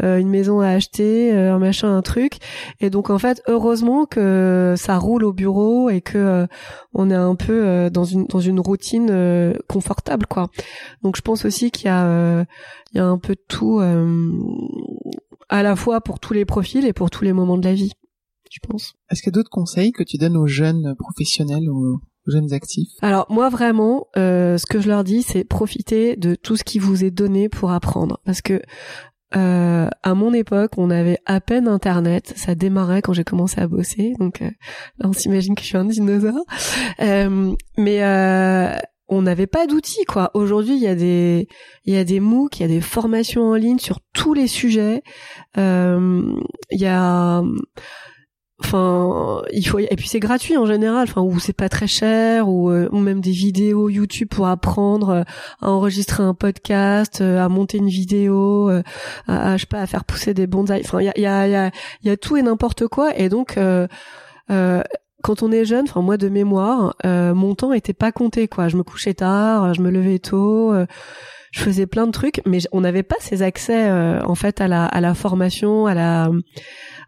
une 0.00 0.28
maison 0.28 0.60
à 0.60 0.68
acheter 0.68 1.32
un 1.32 1.58
machin 1.58 1.96
un 1.96 2.02
truc. 2.02 2.38
Et 2.80 2.90
donc 2.90 3.10
en 3.10 3.18
fait 3.18 3.42
heureusement 3.46 4.06
que 4.06 4.74
ça 4.76 4.98
roule 4.98 5.24
au 5.24 5.32
bureau 5.32 5.88
et 5.90 6.00
que 6.00 6.46
on 6.94 7.10
est 7.10 7.14
un 7.14 7.34
peu 7.34 7.90
dans 7.90 8.04
une 8.04 8.26
dans 8.26 8.40
une 8.40 8.60
routine 8.60 9.54
confortable 9.68 10.26
quoi. 10.26 10.48
Donc 11.02 11.16
je 11.16 11.22
pense 11.22 11.44
aussi 11.44 11.70
qu'il 11.70 11.86
y 11.86 11.90
a 11.90 12.44
il 12.92 12.98
y 12.98 13.00
a 13.00 13.06
un 13.06 13.18
peu 13.18 13.34
de 13.34 13.44
tout. 13.48 13.80
Euh, 13.80 14.32
à 15.48 15.62
la 15.62 15.76
fois 15.76 16.00
pour 16.00 16.20
tous 16.20 16.32
les 16.32 16.44
profils 16.44 16.86
et 16.86 16.92
pour 16.92 17.10
tous 17.10 17.24
les 17.24 17.32
moments 17.32 17.58
de 17.58 17.64
la 17.64 17.74
vie, 17.74 17.92
je 18.50 18.58
pense. 18.66 18.94
Est-ce 19.10 19.22
qu'il 19.22 19.30
y 19.30 19.34
a 19.34 19.38
d'autres 19.38 19.50
conseils 19.50 19.92
que 19.92 20.02
tu 20.02 20.16
donnes 20.16 20.36
aux 20.36 20.46
jeunes 20.46 20.94
professionnels 20.96 21.68
ou 21.68 22.00
aux 22.26 22.30
jeunes 22.30 22.52
actifs? 22.52 22.92
Alors 23.02 23.26
moi 23.30 23.48
vraiment, 23.48 24.06
euh, 24.16 24.58
ce 24.58 24.66
que 24.66 24.80
je 24.80 24.88
leur 24.88 25.04
dis, 25.04 25.22
c'est 25.22 25.44
profiter 25.44 26.16
de 26.16 26.34
tout 26.34 26.56
ce 26.56 26.64
qui 26.64 26.78
vous 26.78 27.04
est 27.04 27.10
donné 27.10 27.48
pour 27.48 27.72
apprendre, 27.72 28.20
parce 28.24 28.42
que 28.42 28.62
euh, 29.36 29.88
à 30.02 30.14
mon 30.14 30.32
époque, 30.32 30.72
on 30.76 30.90
avait 30.90 31.18
à 31.24 31.40
peine 31.40 31.68
Internet. 31.68 32.32
Ça 32.36 32.54
démarrait 32.54 33.00
quand 33.00 33.12
j'ai 33.12 33.24
commencé 33.24 33.60
à 33.60 33.68
bosser, 33.68 34.14
donc 34.18 34.42
euh, 34.42 34.50
là 34.98 35.08
on 35.08 35.12
s'imagine 35.12 35.54
que 35.54 35.62
je 35.62 35.66
suis 35.66 35.76
un 35.76 35.84
dinosaure. 35.84 36.44
Euh, 37.00 37.54
mais 37.76 38.02
euh, 38.02 38.74
on 39.10 39.22
n'avait 39.22 39.46
pas 39.48 39.66
d'outils 39.66 40.04
quoi. 40.06 40.30
Aujourd'hui, 40.34 40.76
il 40.76 40.82
y 40.82 40.86
a 40.86 40.94
des 40.94 41.48
il 41.84 41.94
y 41.94 41.98
a 41.98 42.04
des 42.04 42.20
MOOC, 42.20 42.60
il 42.60 42.62
y 42.62 42.64
a 42.64 42.68
des 42.68 42.80
formations 42.80 43.42
en 43.42 43.54
ligne 43.54 43.78
sur 43.78 43.98
tous 44.14 44.32
les 44.32 44.46
sujets. 44.46 45.02
Euh, 45.58 46.32
il 46.70 46.80
y 46.80 46.86
a 46.86 47.42
enfin 48.62 49.42
il 49.52 49.66
faut 49.66 49.78
et 49.78 49.96
puis 49.96 50.06
c'est 50.06 50.20
gratuit 50.20 50.58
en 50.58 50.66
général 50.66 51.04
enfin 51.08 51.22
ou 51.22 51.40
c'est 51.40 51.54
pas 51.54 51.70
très 51.70 51.86
cher 51.86 52.46
ou, 52.46 52.70
euh, 52.70 52.90
ou 52.92 52.98
même 52.98 53.22
des 53.22 53.30
vidéos 53.30 53.88
YouTube 53.88 54.28
pour 54.30 54.48
apprendre 54.48 55.08
euh, 55.08 55.22
à 55.62 55.70
enregistrer 55.70 56.22
un 56.22 56.34
podcast 56.34 57.22
à 57.22 57.48
monter 57.48 57.78
une 57.78 57.88
vidéo 57.88 58.68
à, 59.26 59.56
je 59.56 59.62
sais 59.62 59.66
pas 59.66 59.80
à 59.80 59.86
faire 59.86 60.04
pousser 60.04 60.34
des 60.34 60.46
bonsaïs 60.46 60.84
enfin 60.84 61.00
il 61.00 61.06
y 61.06 61.08
a 61.08 61.16
il 61.16 61.22
y 61.22 61.26
a 61.26 61.68
y 61.68 61.72
y 62.02 62.10
a 62.10 62.16
tout 62.18 62.36
et 62.36 62.42
n'importe 62.42 62.86
quoi 62.86 63.16
et 63.18 63.30
donc 63.30 63.56
euh, 64.50 64.82
quand 65.22 65.42
on 65.42 65.52
est 65.52 65.64
jeune, 65.64 65.84
enfin 65.88 66.00
moi 66.00 66.16
de 66.16 66.28
mémoire, 66.28 66.94
euh, 67.04 67.34
mon 67.34 67.54
temps 67.54 67.72
était 67.72 67.92
pas 67.92 68.12
compté 68.12 68.48
quoi. 68.48 68.68
Je 68.68 68.76
me 68.76 68.82
couchais 68.82 69.14
tard, 69.14 69.74
je 69.74 69.82
me 69.82 69.90
levais 69.90 70.18
tôt, 70.18 70.72
euh, 70.72 70.86
je 71.52 71.60
faisais 71.60 71.86
plein 71.86 72.06
de 72.06 72.12
trucs, 72.12 72.40
mais 72.46 72.58
on 72.72 72.80
n'avait 72.80 73.02
pas 73.02 73.16
ces 73.20 73.42
accès 73.42 73.90
euh, 73.90 74.20
en 74.24 74.34
fait 74.34 74.60
à 74.60 74.68
la 74.68 74.86
à 74.86 75.00
la 75.00 75.14
formation, 75.14 75.86
à 75.86 75.94
la 75.94 76.30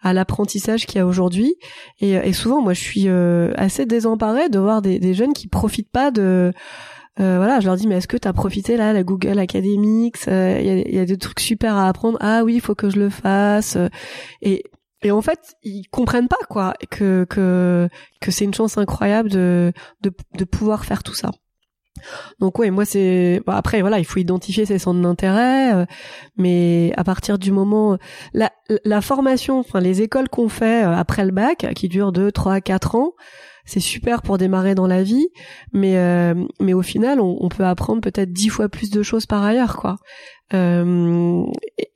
à 0.02 0.12
l'apprentissage 0.12 0.86
qu'il 0.86 0.98
y 0.98 1.00
a 1.00 1.06
aujourd'hui. 1.06 1.54
Et, 2.00 2.12
et, 2.12 2.32
souvent, 2.32 2.60
moi, 2.60 2.72
je 2.72 2.80
suis 2.80 3.08
assez 3.08 3.86
désemparée 3.86 4.48
de 4.48 4.58
voir 4.58 4.82
des, 4.82 4.98
des 4.98 5.14
jeunes 5.14 5.32
qui 5.32 5.46
profitent 5.46 5.92
pas 5.92 6.10
de 6.10 6.52
voilà, 7.18 7.60
je 7.60 7.66
leur 7.66 7.76
dis 7.76 7.86
mais 7.86 7.98
est-ce 7.98 8.08
que 8.08 8.16
tu 8.16 8.26
as 8.26 8.32
profité 8.32 8.76
là 8.76 8.92
la 8.92 9.04
Google 9.04 9.38
Academics 9.38 10.16
Il 10.26 10.32
y, 10.32 10.70
a, 10.70 10.88
y, 10.88 10.98
a, 10.98 11.04
des 11.04 11.18
trucs 11.18 11.38
super 11.38 11.76
à 11.76 11.86
apprendre. 11.86 12.18
Ah 12.20 12.42
oui, 12.42 12.54
il 12.54 12.60
faut 12.60 12.74
que 12.74 12.90
je 12.90 12.98
le 12.98 13.10
fasse. 13.10 13.78
Et 14.40 14.64
et 15.02 15.10
en 15.10 15.22
fait, 15.22 15.56
ils 15.62 15.86
comprennent 15.88 16.28
pas 16.28 16.44
quoi 16.48 16.74
que 16.90 17.24
que 17.28 17.88
que 18.20 18.30
c'est 18.30 18.44
une 18.44 18.54
chance 18.54 18.78
incroyable 18.78 19.30
de, 19.30 19.72
de 20.02 20.12
de 20.38 20.44
pouvoir 20.44 20.84
faire 20.84 21.02
tout 21.02 21.14
ça. 21.14 21.30
Donc 22.40 22.58
ouais, 22.58 22.70
moi 22.70 22.84
c'est 22.84 23.42
après 23.46 23.80
voilà, 23.80 23.98
il 23.98 24.04
faut 24.04 24.18
identifier 24.18 24.66
ses 24.66 24.78
centres 24.78 25.00
d'intérêt, 25.00 25.74
euh, 25.74 25.84
mais 26.36 26.92
à 26.96 27.04
partir 27.04 27.38
du 27.38 27.52
moment 27.52 27.98
la 28.32 28.50
la 28.84 29.00
formation, 29.00 29.58
enfin 29.60 29.80
les 29.80 30.02
écoles 30.02 30.28
qu'on 30.28 30.48
fait 30.48 30.84
euh, 30.84 30.94
après 30.96 31.24
le 31.24 31.32
bac, 31.32 31.66
qui 31.74 31.88
durent 31.88 32.12
2 32.12 32.32
3 32.32 32.60
4 32.60 32.94
ans, 32.96 33.12
c'est 33.64 33.80
super 33.80 34.22
pour 34.22 34.38
démarrer 34.38 34.74
dans 34.74 34.86
la 34.86 35.02
vie, 35.02 35.28
mais 35.72 35.96
euh, 35.98 36.34
mais 36.60 36.72
au 36.74 36.82
final, 36.82 37.20
on, 37.20 37.36
on 37.40 37.48
peut 37.48 37.64
apprendre 37.64 38.00
peut-être 38.00 38.32
dix 38.32 38.48
fois 38.48 38.68
plus 38.68 38.90
de 38.90 39.02
choses 39.02 39.26
par 39.26 39.42
ailleurs, 39.44 39.76
quoi. 39.76 39.96
Euh, 40.54 41.44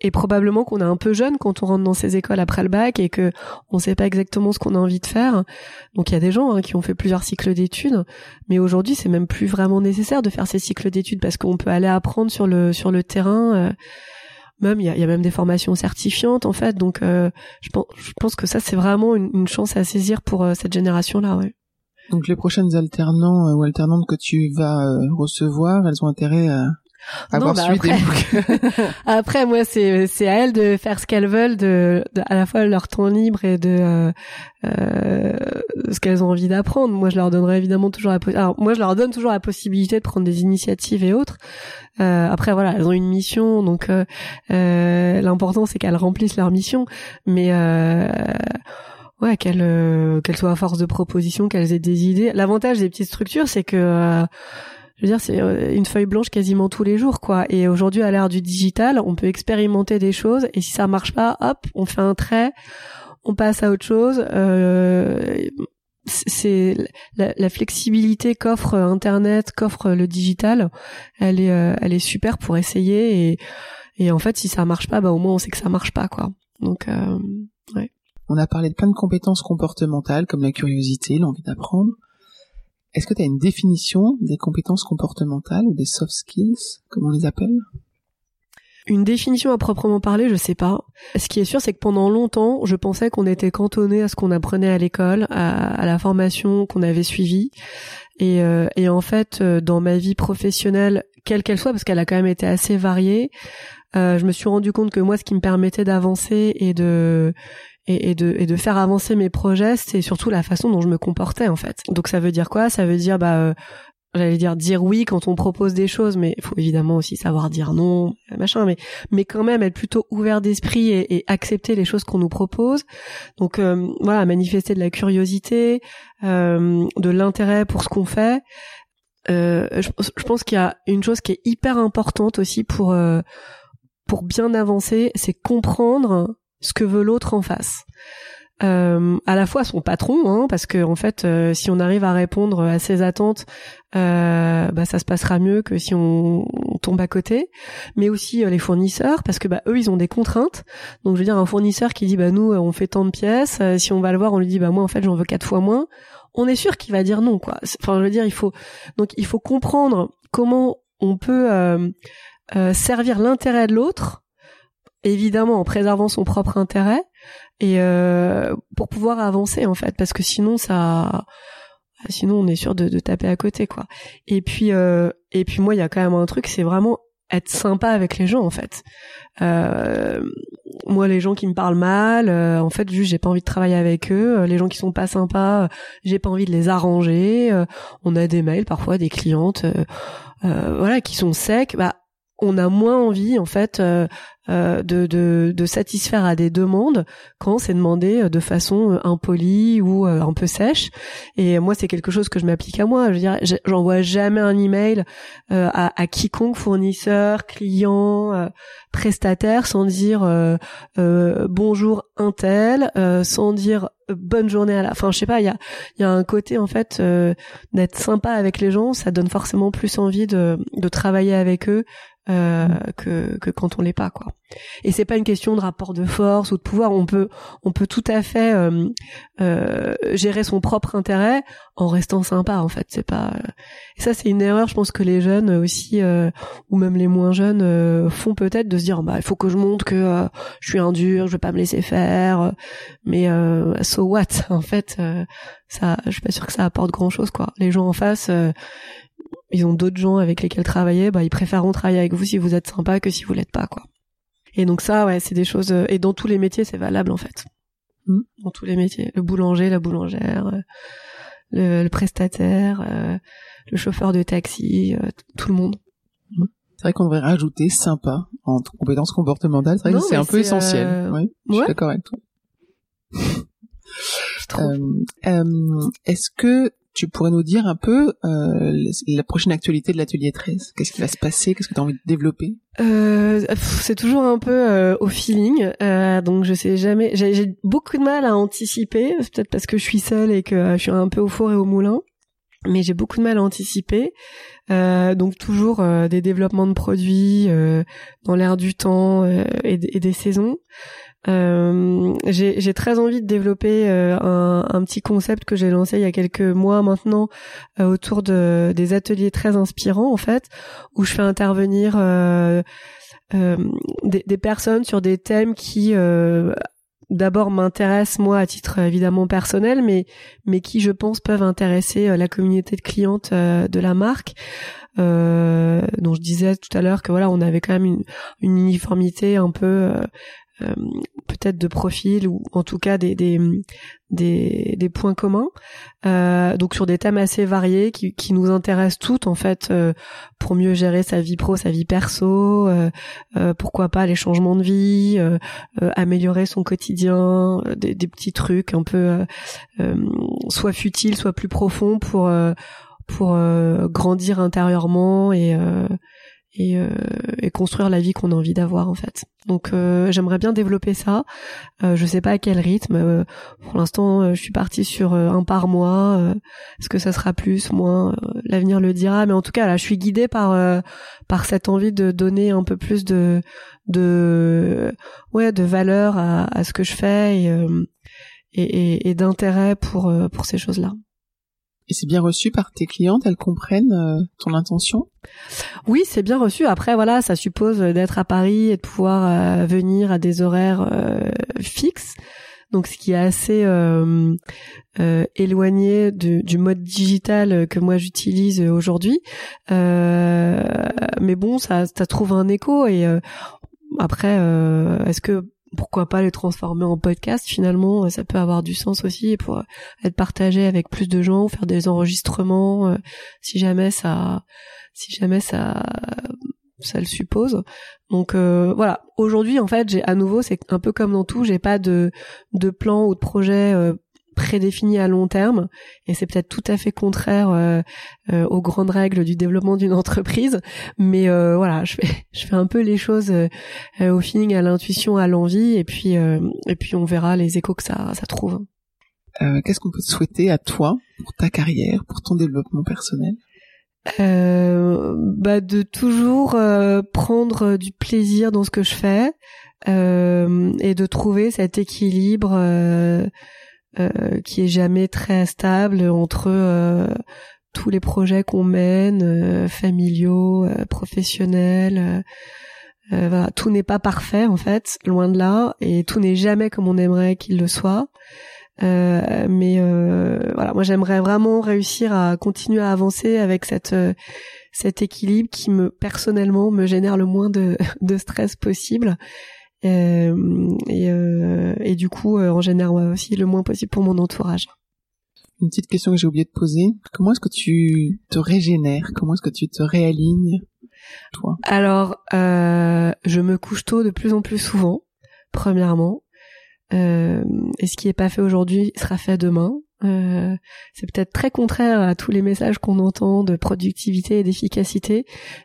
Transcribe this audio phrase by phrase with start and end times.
[0.01, 2.69] et, probablement qu'on est un peu jeune quand on rentre dans ces écoles après le
[2.69, 3.31] bac et que
[3.71, 5.45] on sait pas exactement ce qu'on a envie de faire.
[5.95, 8.05] Donc il y a des gens hein, qui ont fait plusieurs cycles d'études,
[8.49, 11.71] mais aujourd'hui c'est même plus vraiment nécessaire de faire ces cycles d'études parce qu'on peut
[11.71, 13.55] aller apprendre sur le sur le terrain.
[13.55, 13.73] Euh,
[14.61, 17.31] même il y a, même des formations certifiantes en fait donc euh,
[17.61, 17.69] je,
[18.19, 21.55] pense, que ça c'est vraiment une, une, chance à saisir pour cette génération là ouais.
[22.11, 24.79] donc les prochaines alternants ou alternantes que tu vas
[25.15, 26.65] recevoir elles ont intérêt à
[27.33, 27.99] non, bah après,
[29.07, 32.47] après, moi, c'est c'est à elles de faire ce qu'elles veulent, de, de, à la
[32.47, 34.13] fois leur temps libre et de euh,
[34.65, 35.33] euh,
[35.91, 36.95] ce qu'elles ont envie d'apprendre.
[36.95, 39.97] Moi, je leur donnerai évidemment toujours la alors moi, je leur donne toujours la possibilité
[39.97, 41.37] de prendre des initiatives et autres.
[42.01, 44.05] Euh, après, voilà, elles ont une mission, donc euh,
[44.51, 46.87] euh l'important c'est qu'elles remplissent leur mission,
[47.27, 48.09] mais euh,
[49.21, 52.33] ouais, qu'elles qu'elles soient à force de proposition, qu'elles aient des idées.
[52.35, 54.27] L'avantage des petites structures, c'est que
[54.97, 57.45] je veux dire, c'est euh, une feuille blanche quasiment tous les jours, quoi.
[57.51, 61.13] Et aujourd'hui, à l'ère du digital, on peut expérimenter des choses, et si ça marche
[61.13, 62.53] pas, hop, on fait un trait,
[63.25, 64.25] on passe à autre chose.
[64.33, 65.49] Euh,
[66.07, 66.77] c'est
[67.17, 70.71] la, flexibilité qu'offre Internet, qu'offre le digital,
[71.19, 73.31] elle est, euh, elle est super pour essayer.
[73.31, 73.39] Et,
[73.97, 75.93] et en fait, si ça marche pas, bah au moins on sait que ça marche
[75.93, 76.31] pas, quoi.
[76.61, 77.19] Donc, euh,
[77.75, 77.91] ouais.
[78.29, 81.93] On a parlé de plein de compétences comportementales comme la curiosité, l'envie d'apprendre.
[82.97, 87.11] Est-ce que tu as une définition des compétences comportementales ou des soft skills, comme on
[87.11, 87.59] les appelle?
[88.87, 90.81] Une définition à proprement parler, je sais pas.
[91.15, 94.17] Ce qui est sûr, c'est que pendant longtemps, je pensais qu'on était cantonné à ce
[94.17, 97.51] qu'on apprenait à l'école, à, la formation qu'on avait suivie.
[98.19, 101.99] Et, euh, et, en fait, euh, dans ma vie professionnelle, quelle qu'elle soit, parce qu'elle
[101.99, 103.31] a quand même été assez variée,
[103.95, 107.35] euh, je me suis rendu compte que moi, ce qui me permettait d'avancer et de
[107.87, 110.89] et, et, de, et de faire avancer mes projets, c'est surtout la façon dont je
[110.89, 111.83] me comportais en fait.
[111.89, 112.71] Donc ça veut dire quoi?
[112.71, 113.55] Ça veut dire bah euh,
[114.15, 117.51] j'allais dire dire oui quand on propose des choses, mais il faut évidemment aussi savoir
[117.51, 118.65] dire non, machin.
[118.65, 118.77] Mais
[119.11, 122.83] mais quand même être plutôt ouvert d'esprit et, et, accepter les choses qu'on nous propose.
[123.37, 125.81] Donc euh, voilà, manifester de la curiosité,
[126.25, 128.43] euh, de l'intérêt pour ce qu'on fait.
[129.29, 132.93] Euh, je, je, pense qu'il y a une chose qui est hyper importante aussi pour
[132.93, 133.23] euh,
[134.07, 137.85] pour bien avancer, c'est comprendre ce que veut l'autre en face.
[138.63, 142.05] Euh, à la fois son patron, hein, parce que en fait, euh, si on arrive
[142.05, 143.45] à répondre à ses attentes,
[143.95, 146.47] euh, bah, ça se passera mieux que si on,
[146.81, 147.51] tombe à côté.
[147.97, 150.65] Mais aussi les fournisseurs, parce que bah, eux, ils ont des contraintes.
[151.05, 153.61] Donc, je veux dire, un fournisseur qui dit, bah nous, on fait tant de pièces.
[153.79, 155.47] si on va le voir, on lui dit, bah moi, en fait, j'en veux quatre
[155.47, 155.87] fois moins.
[156.33, 157.59] On est sûr qu'il va dire non, quoi.
[157.83, 158.53] Enfin, je veux dire, il faut
[158.99, 161.49] donc il faut comprendre comment on peut
[162.73, 164.23] servir l'intérêt de l'autre
[165.13, 167.03] évidemment en préservant son propre intérêt
[167.61, 171.25] et euh, pour pouvoir avancer en fait parce que sinon ça
[172.09, 173.87] sinon on est sûr de, de taper à côté quoi.
[174.27, 176.99] Et puis euh, et puis moi il y a quand même un truc c'est vraiment
[177.31, 178.83] être sympa avec les gens en fait.
[179.41, 180.23] Euh,
[180.87, 183.45] moi les gens qui me parlent mal euh, en fait juste j'ai pas envie de
[183.45, 184.45] travailler avec eux.
[184.45, 185.69] Les gens qui sont pas sympas
[186.05, 187.65] j'ai pas envie de les arranger.
[188.05, 189.65] On a des mails parfois des clientes
[190.43, 191.77] voilà qui sont secs.
[191.77, 191.97] Bah
[192.39, 194.07] on a moins envie en fait euh,
[194.49, 197.05] euh, de, de, de, satisfaire à des demandes
[197.39, 200.91] quand c'est demandé euh, de façon impolie ou un peu sèche.
[201.37, 203.09] Et moi, c'est quelque chose que je m'applique à moi.
[203.09, 205.05] Je veux dire, j'envoie jamais un email
[205.51, 208.51] à, à, quiconque fournisseur, client,
[208.93, 210.21] prestataire sans dire
[210.97, 212.91] bonjour un tel,
[213.25, 214.91] sans dire bonne journée à la.
[214.91, 215.41] Enfin, je sais pas.
[215.41, 215.57] Il y a,
[215.99, 217.03] y a un côté en fait
[217.73, 218.93] d'être sympa avec les gens.
[218.93, 221.85] Ça donne forcément plus envie de, de travailler avec eux
[222.29, 222.67] euh,
[222.97, 224.33] que, que quand on l'est pas quoi.
[224.83, 226.91] Et c'est pas une question de rapport de force ou de pouvoir.
[226.91, 227.29] On peut
[227.63, 228.89] on peut tout à fait euh,
[229.41, 231.45] euh, gérer son propre intérêt
[231.77, 232.87] en restant sympa en fait.
[232.89, 233.33] C'est pas.
[233.97, 234.67] Et ça c'est une erreur.
[234.67, 236.03] Je pense que les jeunes aussi
[236.69, 239.57] ou même les moins jeunes font peut-être de se dire bah il faut que je
[239.57, 242.53] montre que je suis un dur, je vais pas me laisser faire.
[243.05, 243.29] Mais
[243.83, 244.27] so what?
[244.51, 245.01] En fait
[245.69, 247.53] ça je suis pas sûr que ça apporte grand chose quoi.
[247.59, 248.31] Les gens en face
[249.51, 252.55] ils ont d'autres gens avec lesquels travailler, bah ils préféreront travailler avec vous si vous
[252.55, 253.85] êtes sympa que si vous l'êtes pas quoi.
[254.55, 257.13] Et donc ça ouais, c'est des choses euh, et dans tous les métiers c'est valable
[257.13, 257.45] en fait.
[258.07, 258.23] Hmm.
[258.43, 260.47] Dans tous les métiers, le boulanger, la boulangère,
[261.53, 263.19] euh, le, prestataire, euh,
[263.71, 264.97] le chauffeur de taxi,
[265.37, 265.77] tout le monde.
[266.31, 266.47] Hmm.
[266.77, 269.79] C'est vrai qu'on devrait rajouter sympa en compétences comportementales.
[269.79, 271.11] C'est vrai que c'est un peu essentiel.
[271.13, 272.19] Oui, je suis d'accord avec toi.
[276.05, 278.73] Est-ce que tu pourrais nous dire un peu euh,
[279.07, 281.55] la prochaine actualité de l'atelier 13 Qu'est-ce qui va se passer?
[281.55, 282.57] Qu'est-ce que tu as envie de développer?
[282.81, 287.11] Euh, C'est toujours un peu euh, au feeling, euh, donc je sais jamais.
[287.15, 290.83] J'ai beaucoup de mal à anticiper, peut-être parce que je suis seule et que je
[290.83, 292.01] suis un peu au four et au moulin,
[292.67, 294.13] mais j'ai beaucoup de mal à anticiper.
[294.71, 297.49] donc toujours des développements de produits
[298.25, 299.25] dans l'air du temps
[299.65, 300.57] et, des saisons.
[301.29, 306.05] Euh, j'ai très envie de développer euh, un, petit concept que j'ai lancé il y
[306.05, 307.29] a quelques mois maintenant
[307.81, 310.45] euh, autour de des ateliers très inspirants en fait,
[310.95, 311.95] où je fais intervenir
[313.33, 315.95] des, personnes sur des thèmes qui
[317.11, 320.07] d'abord m'intéressent moi à titre évidemment personnel, mais
[320.45, 324.35] mais qui je pense peuvent intéresser la communauté de clientes de la marque.
[324.97, 327.99] Dont je disais tout à l'heure que voilà on avait quand même
[328.41, 329.93] une uniformité un peu
[330.63, 330.75] euh,
[331.27, 333.39] peut-être de profil ou en tout cas des des,
[334.11, 335.49] des, des points communs.
[336.07, 339.93] Euh, donc sur des thèmes assez variés qui, qui nous intéressent toutes en fait euh,
[340.39, 342.91] pour mieux gérer sa vie pro sa vie perso euh,
[343.37, 345.19] euh pourquoi pas les changements de vie
[345.97, 349.25] améliorer son quotidien des, des, petits trucs un peu
[350.49, 352.31] soit futiles soit plus profonds pour
[353.07, 353.37] pour
[353.89, 355.57] grandir intérieurement et
[356.57, 356.89] et, euh,
[357.41, 359.25] et construire la vie qu'on a envie d'avoir en fait.
[359.47, 361.25] Donc euh, j'aimerais bien développer ça.
[361.83, 362.97] Euh, je sais pas à quel rythme.
[362.97, 363.25] Euh,
[363.63, 366.35] pour l'instant, je suis partie sur un par mois.
[366.81, 368.17] Est-ce que ça sera plus, moins?
[368.45, 369.27] L'avenir le dira.
[369.27, 370.83] Mais en tout cas, là, je suis guidée par
[371.29, 373.41] par cette envie de donner un peu plus de
[373.87, 374.93] de
[375.33, 377.67] ouais de valeur à, à ce que je fais et
[378.53, 380.93] et, et, d'intérêt pour pour ces choses-là.
[381.89, 385.09] Et c'est bien reçu par tes clientes, elles comprennent euh, ton intention?
[385.87, 386.67] Oui, c'est bien reçu.
[386.67, 390.89] Après, voilà, ça suppose d'être à Paris et de pouvoir euh, venir à des horaires
[390.93, 391.31] euh,
[391.61, 392.15] fixes.
[392.73, 393.65] Donc, ce qui est assez
[395.37, 399.21] éloigné du mode digital que moi j'utilise aujourd'hui.
[399.71, 402.89] mais bon, ça, ça trouve un écho.
[402.89, 403.07] Et
[404.01, 404.35] après,
[405.07, 405.49] est-ce que
[405.97, 407.47] pourquoi pas les transformer en podcast.
[407.47, 409.63] Finalement ça peut avoir du sens aussi pour
[410.05, 412.97] être partagé avec plus de gens faire des enregistrements euh,
[413.41, 414.45] si jamais ça
[414.93, 415.87] si jamais ça
[416.81, 417.63] ça le suppose.
[418.11, 419.05] Donc euh, voilà.
[419.17, 422.11] Aujourd'hui en fait j'ai à nouveau c'est un peu comme dans tout j'ai pas de
[422.53, 423.95] de plan ou de projet euh,
[424.37, 425.69] prédéfini à long terme
[426.07, 427.83] et c'est peut-être tout à fait contraire euh,
[428.33, 430.61] euh, aux grandes règles du développement d'une entreprise
[430.99, 433.33] mais euh, voilà je fais je fais un peu les choses
[434.01, 437.83] au feeling à l'intuition à l'envie et puis et puis on verra les échos que
[437.83, 438.61] ça ça trouve.
[439.65, 443.35] Qu'est-ce qu'on peut te souhaiter à toi pour ta carrière pour ton développement personnel?
[444.19, 446.57] Bah de toujours
[447.13, 449.33] prendre du plaisir dans ce que je fais
[449.87, 452.53] et de trouver cet équilibre
[453.99, 457.07] euh, qui est jamais très stable entre euh,
[457.73, 462.25] tous les projets qu'on mène, euh, familiaux, professionnels.
[463.11, 466.89] Voilà, tout n'est pas parfait en fait, loin de là, et tout n'est jamais comme
[466.89, 468.09] on aimerait qu'il le soit.
[468.83, 473.95] Euh, mais euh, voilà, moi j'aimerais vraiment réussir à continuer à avancer avec cette
[474.71, 479.15] cet équilibre qui me personnellement me génère le moins de, de stress possible euh,
[479.83, 480.31] et,
[481.11, 484.67] euh, et, du coup, euh, en général aussi le moins possible pour mon entourage.
[485.61, 486.87] une petite question que j'ai oublié de poser.
[487.13, 489.11] Comment est-ce que tu te régénères?
[489.15, 490.61] Comment est-ce que tu te réalignes,
[491.33, 491.57] toi?
[491.63, 495.03] Alors, euh, je me couche tôt de plus en plus souvent,
[495.53, 496.23] premièrement.
[496.93, 497.45] Euh,
[497.79, 499.73] et ce qui est pas fait aujourd'hui sera fait demain.
[500.05, 500.55] Euh,
[500.93, 505.25] c'est peut-être très contraire à tous les messages qu'on entend de productivité et d'efficacité,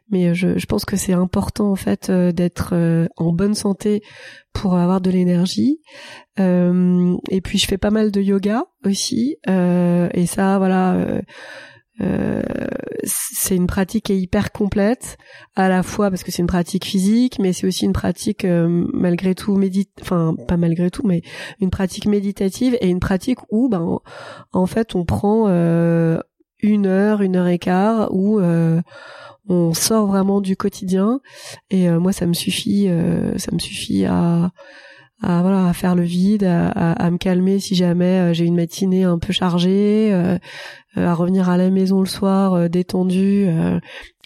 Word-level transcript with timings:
mais 0.10 0.34
je, 0.34 0.58
je, 0.58 0.66
pense 0.68 0.86
que 0.86 0.96
c'est 0.96 1.12
important 1.12 1.70
en 1.70 1.76
fait 1.76 2.10
euh, 2.10 2.32
d'être 2.32 2.70
euh, 2.74 3.08
en 3.18 3.34
bonne 3.34 3.56
santé 3.56 4.02
pour 4.54 4.76
avoir 4.76 5.02
de 5.02 5.12
l'énergie. 5.12 5.82
Euh, 6.40 7.18
et 7.30 7.42
puis 7.42 7.58
je 7.58 7.68
fais 7.68 7.78
pas 7.78 7.92
mal 7.92 8.12
de 8.12 8.22
yoga 8.22 8.64
aussi, 8.86 9.36
et 9.48 10.26
ça 10.26 10.58
voilà 10.58 11.22
euh, 12.02 12.42
c'est 13.04 13.56
une 13.56 13.68
pratique 13.68 14.06
qui 14.06 14.14
est 14.14 14.20
hyper 14.20 14.52
complète, 14.52 15.18
à 15.56 15.70
la 15.70 15.84
fois 15.84 16.10
parce 16.10 16.24
que 16.24 16.32
c'est 16.32 16.42
une 16.42 16.48
pratique 16.48 16.86
physique, 16.86 17.38
mais 17.40 17.54
c'est 17.54 17.68
aussi 17.68 17.86
une 17.86 17.94
pratique 17.94 18.46
euh, 18.46 18.88
malgré 18.94 19.36
tout 19.36 19.56
médit, 19.56 19.90
enfin 20.02 20.36
pas 20.48 20.58
malgré 20.58 20.90
tout, 20.90 21.06
mais 21.06 21.22
une 21.60 21.70
pratique 21.70 22.06
méditative 22.06 22.78
et 22.82 22.90
une 22.90 23.00
pratique 23.00 23.40
où, 23.52 23.70
ben, 23.70 24.00
en 24.52 24.66
fait, 24.66 24.96
on 24.96 25.06
prend 25.06 25.46
euh, 25.48 26.20
une 26.62 26.86
heure, 26.86 27.22
une 27.22 27.36
heure 27.36 27.48
et 27.48 27.60
quart, 27.60 28.14
où 28.14 28.40
on 29.50 29.74
sort 29.74 30.08
vraiment 30.08 30.42
du 30.42 30.56
quotidien. 30.56 31.20
Et 31.72 31.90
moi, 31.90 32.14
ça 32.14 32.28
me 32.28 32.34
suffit, 32.34 32.88
ça 33.38 33.52
me 33.52 33.60
suffit 33.60 34.06
à 34.06 34.52
à 35.22 35.42
voilà 35.42 35.68
à 35.68 35.74
faire 35.74 35.96
le 35.96 36.04
vide, 36.04 36.44
à, 36.44 36.70
à, 36.70 37.12
me 37.12 37.18
calmer 37.18 37.60
si 37.60 37.76
jamais 37.76 38.20
euh, 38.20 38.34
j'ai 38.34 38.46
une 38.46 38.56
matinée 38.56 39.04
un 39.04 39.20
peu 39.20 39.32
chargée, 39.32 40.10
euh, 40.12 40.38
euh, 40.98 41.06
à 41.06 41.14
revenir 41.14 41.50
à 41.50 41.58
la 41.58 41.70
maison 41.70 42.00
le 42.00 42.08
soir 42.08 42.70
détendu, 42.70 43.48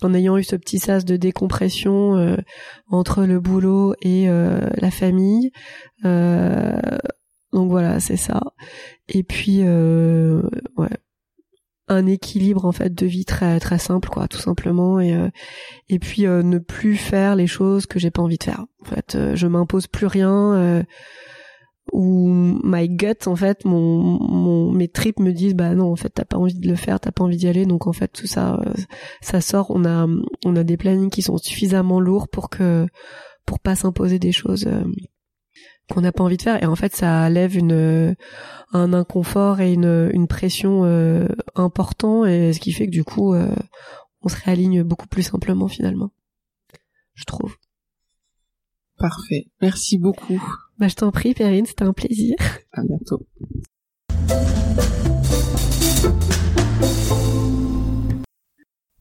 en 0.01 0.13
ayant 0.13 0.37
eu 0.37 0.43
ce 0.43 0.55
petit 0.55 0.79
sas 0.79 1.05
de 1.05 1.17
décompression 1.17 2.37
entre 2.89 3.25
le 3.25 3.39
boulot 3.39 3.95
et 4.01 4.27
la 4.27 4.91
famille. 4.91 5.51
donc 6.03 7.69
voilà, 7.69 7.99
c'est 7.99 8.17
ça. 8.17 8.41
Et 9.07 9.23
puis 9.23 9.61
ouais, 9.61 10.89
un 11.87 12.07
équilibre 12.07 12.65
en 12.65 12.71
fait 12.71 12.93
de 12.93 13.05
vie 13.05 13.25
très 13.25 13.59
très 13.59 13.77
simple 13.77 14.09
quoi 14.09 14.27
tout 14.27 14.39
simplement. 14.39 14.99
Et 14.99 15.13
euh, 15.13 15.29
et 15.89 15.99
puis 15.99 16.25
euh, 16.25 16.43
ne 16.43 16.57
plus 16.57 16.95
faire 16.95 17.35
les 17.35 17.47
choses 17.47 17.85
que 17.85 17.99
j'ai 17.99 18.11
pas 18.11 18.21
envie 18.21 18.37
de 18.37 18.43
faire. 18.43 18.65
En 18.81 18.85
fait 18.85 19.15
euh, 19.15 19.35
je 19.35 19.47
m'impose 19.47 19.87
plus 19.87 20.07
rien 20.07 20.83
ou 21.93 22.27
my 22.63 22.89
gut 22.89 23.27
en 23.27 23.35
fait 23.35 23.63
mon, 23.63 24.01
mon 24.01 24.71
mes 24.71 24.87
tripes 24.87 25.19
me 25.19 25.31
disent 25.31 25.53
bah 25.53 25.75
non 25.75 25.91
en 25.91 25.95
fait 25.95 26.09
t'as 26.09 26.25
pas 26.25 26.37
envie 26.37 26.59
de 26.59 26.67
le 26.67 26.75
faire 26.75 26.99
t'as 26.99 27.11
pas 27.11 27.23
envie 27.23 27.37
d'y 27.37 27.47
aller. 27.47 27.65
Donc 27.65 27.87
en 27.87 27.93
fait 27.93 28.07
tout 28.07 28.27
ça 28.27 28.59
ça 29.21 29.41
sort. 29.41 29.67
On 29.69 29.85
a 29.85 30.07
on 30.45 30.55
a 30.55 30.63
des 30.63 30.77
plannings 30.77 31.11
qui 31.11 31.21
sont 31.21 31.37
suffisamment 31.37 31.99
lourds 31.99 32.27
pour 32.27 32.49
que 32.49 32.87
pour 33.45 33.59
pas 33.59 33.75
s'imposer 33.75 34.17
des 34.17 34.31
choses 34.31 34.67
qu'on 35.91 36.01
n'a 36.01 36.11
pas 36.11 36.23
envie 36.23 36.37
de 36.37 36.41
faire. 36.41 36.61
Et 36.61 36.65
en 36.65 36.75
fait 36.75 36.95
ça 36.95 37.29
lève 37.29 37.55
une 37.55 38.15
un 38.71 38.93
inconfort 38.93 39.61
et 39.61 39.73
une, 39.73 40.09
une 40.13 40.27
pression 40.27 40.83
euh, 40.85 41.27
important. 41.55 42.25
Et 42.25 42.53
ce 42.53 42.59
qui 42.59 42.71
fait 42.71 42.85
que 42.85 42.91
du 42.91 43.03
coup 43.03 43.33
euh, 43.33 43.55
on 44.21 44.29
se 44.29 44.37
réaligne 44.43 44.83
beaucoup 44.83 45.07
plus 45.07 45.23
simplement 45.23 45.67
finalement. 45.67 46.11
Je 47.13 47.25
trouve. 47.25 47.55
Parfait. 48.97 49.47
Merci 49.61 49.97
beaucoup. 49.97 50.41
Bah 50.77 50.87
je 50.87 50.95
t'en 50.95 51.11
prie 51.11 51.33
Perrine 51.33 51.65
c'était 51.65 51.83
un 51.83 51.93
plaisir. 51.93 52.35
À 52.73 52.81
bientôt. 52.83 53.25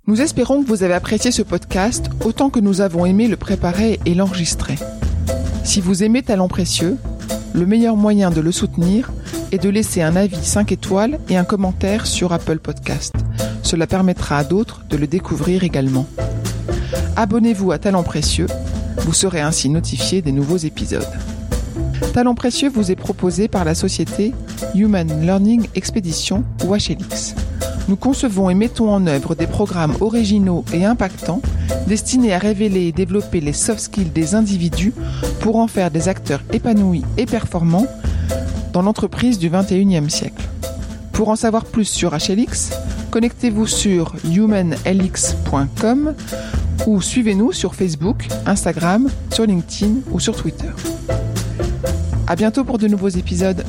Nous 0.06 0.20
espérons 0.20 0.62
que 0.62 0.68
vous 0.68 0.82
avez 0.82 0.92
apprécié 0.92 1.30
ce 1.30 1.40
podcast 1.40 2.10
autant 2.24 2.50
que 2.50 2.60
nous 2.60 2.82
avons 2.82 3.06
aimé 3.06 3.26
le 3.26 3.38
préparer 3.38 3.98
et 4.04 4.14
l'enregistrer. 4.14 4.74
Si 5.64 5.80
vous 5.80 6.04
aimez 6.04 6.22
Talent 6.22 6.46
Précieux, 6.46 6.98
le 7.54 7.66
meilleur 7.66 7.96
moyen 7.96 8.30
de 8.30 8.40
le 8.40 8.52
soutenir 8.52 9.10
est 9.50 9.58
de 9.58 9.70
laisser 9.70 10.02
un 10.02 10.14
avis 10.14 10.44
5 10.44 10.72
étoiles 10.72 11.18
et 11.30 11.36
un 11.36 11.44
commentaire 11.44 12.06
sur 12.06 12.32
Apple 12.32 12.58
Podcast. 12.58 13.14
Cela 13.62 13.86
permettra 13.86 14.38
à 14.38 14.44
d'autres 14.44 14.84
de 14.90 14.98
le 14.98 15.06
découvrir 15.06 15.64
également. 15.64 16.06
Abonnez-vous 17.16 17.72
à 17.72 17.78
Talent 17.78 18.02
Précieux, 18.02 18.46
vous 18.98 19.14
serez 19.14 19.40
ainsi 19.40 19.70
notifié 19.70 20.20
des 20.20 20.32
nouveaux 20.32 20.58
épisodes. 20.58 21.08
Talent 22.12 22.34
Précieux 22.34 22.68
vous 22.68 22.92
est 22.92 22.96
proposé 22.96 23.48
par 23.48 23.64
la 23.64 23.74
société 23.74 24.34
Human 24.74 25.08
Learning 25.22 25.66
Expedition 25.74 26.44
ou 26.64 26.74
HLX 26.74 27.34
nous 27.88 27.96
concevons 27.96 28.48
et 28.48 28.54
mettons 28.54 28.90
en 28.90 29.06
œuvre 29.06 29.34
des 29.34 29.46
programmes 29.46 29.94
originaux 30.00 30.64
et 30.72 30.84
impactants 30.84 31.42
destinés 31.86 32.32
à 32.32 32.38
révéler 32.38 32.86
et 32.86 32.92
développer 32.92 33.40
les 33.40 33.52
soft 33.52 33.80
skills 33.80 34.10
des 34.10 34.34
individus 34.34 34.92
pour 35.40 35.56
en 35.56 35.66
faire 35.66 35.90
des 35.90 36.08
acteurs 36.08 36.42
épanouis 36.52 37.02
et 37.16 37.26
performants 37.26 37.86
dans 38.72 38.82
l'entreprise 38.82 39.38
du 39.38 39.50
21e 39.50 40.08
siècle. 40.08 40.48
Pour 41.12 41.28
en 41.28 41.36
savoir 41.36 41.64
plus 41.64 41.84
sur 41.84 42.10
HLX, 42.12 42.72
connectez-vous 43.10 43.66
sur 43.66 44.14
humanlx.com 44.24 46.14
ou 46.86 47.00
suivez-nous 47.00 47.52
sur 47.52 47.74
Facebook, 47.74 48.26
Instagram, 48.46 49.08
sur 49.32 49.46
LinkedIn 49.46 50.00
ou 50.10 50.20
sur 50.20 50.34
Twitter. 50.34 50.70
À 52.26 52.36
bientôt 52.36 52.64
pour 52.64 52.78
de 52.78 52.88
nouveaux 52.88 53.08
épisodes. 53.08 53.64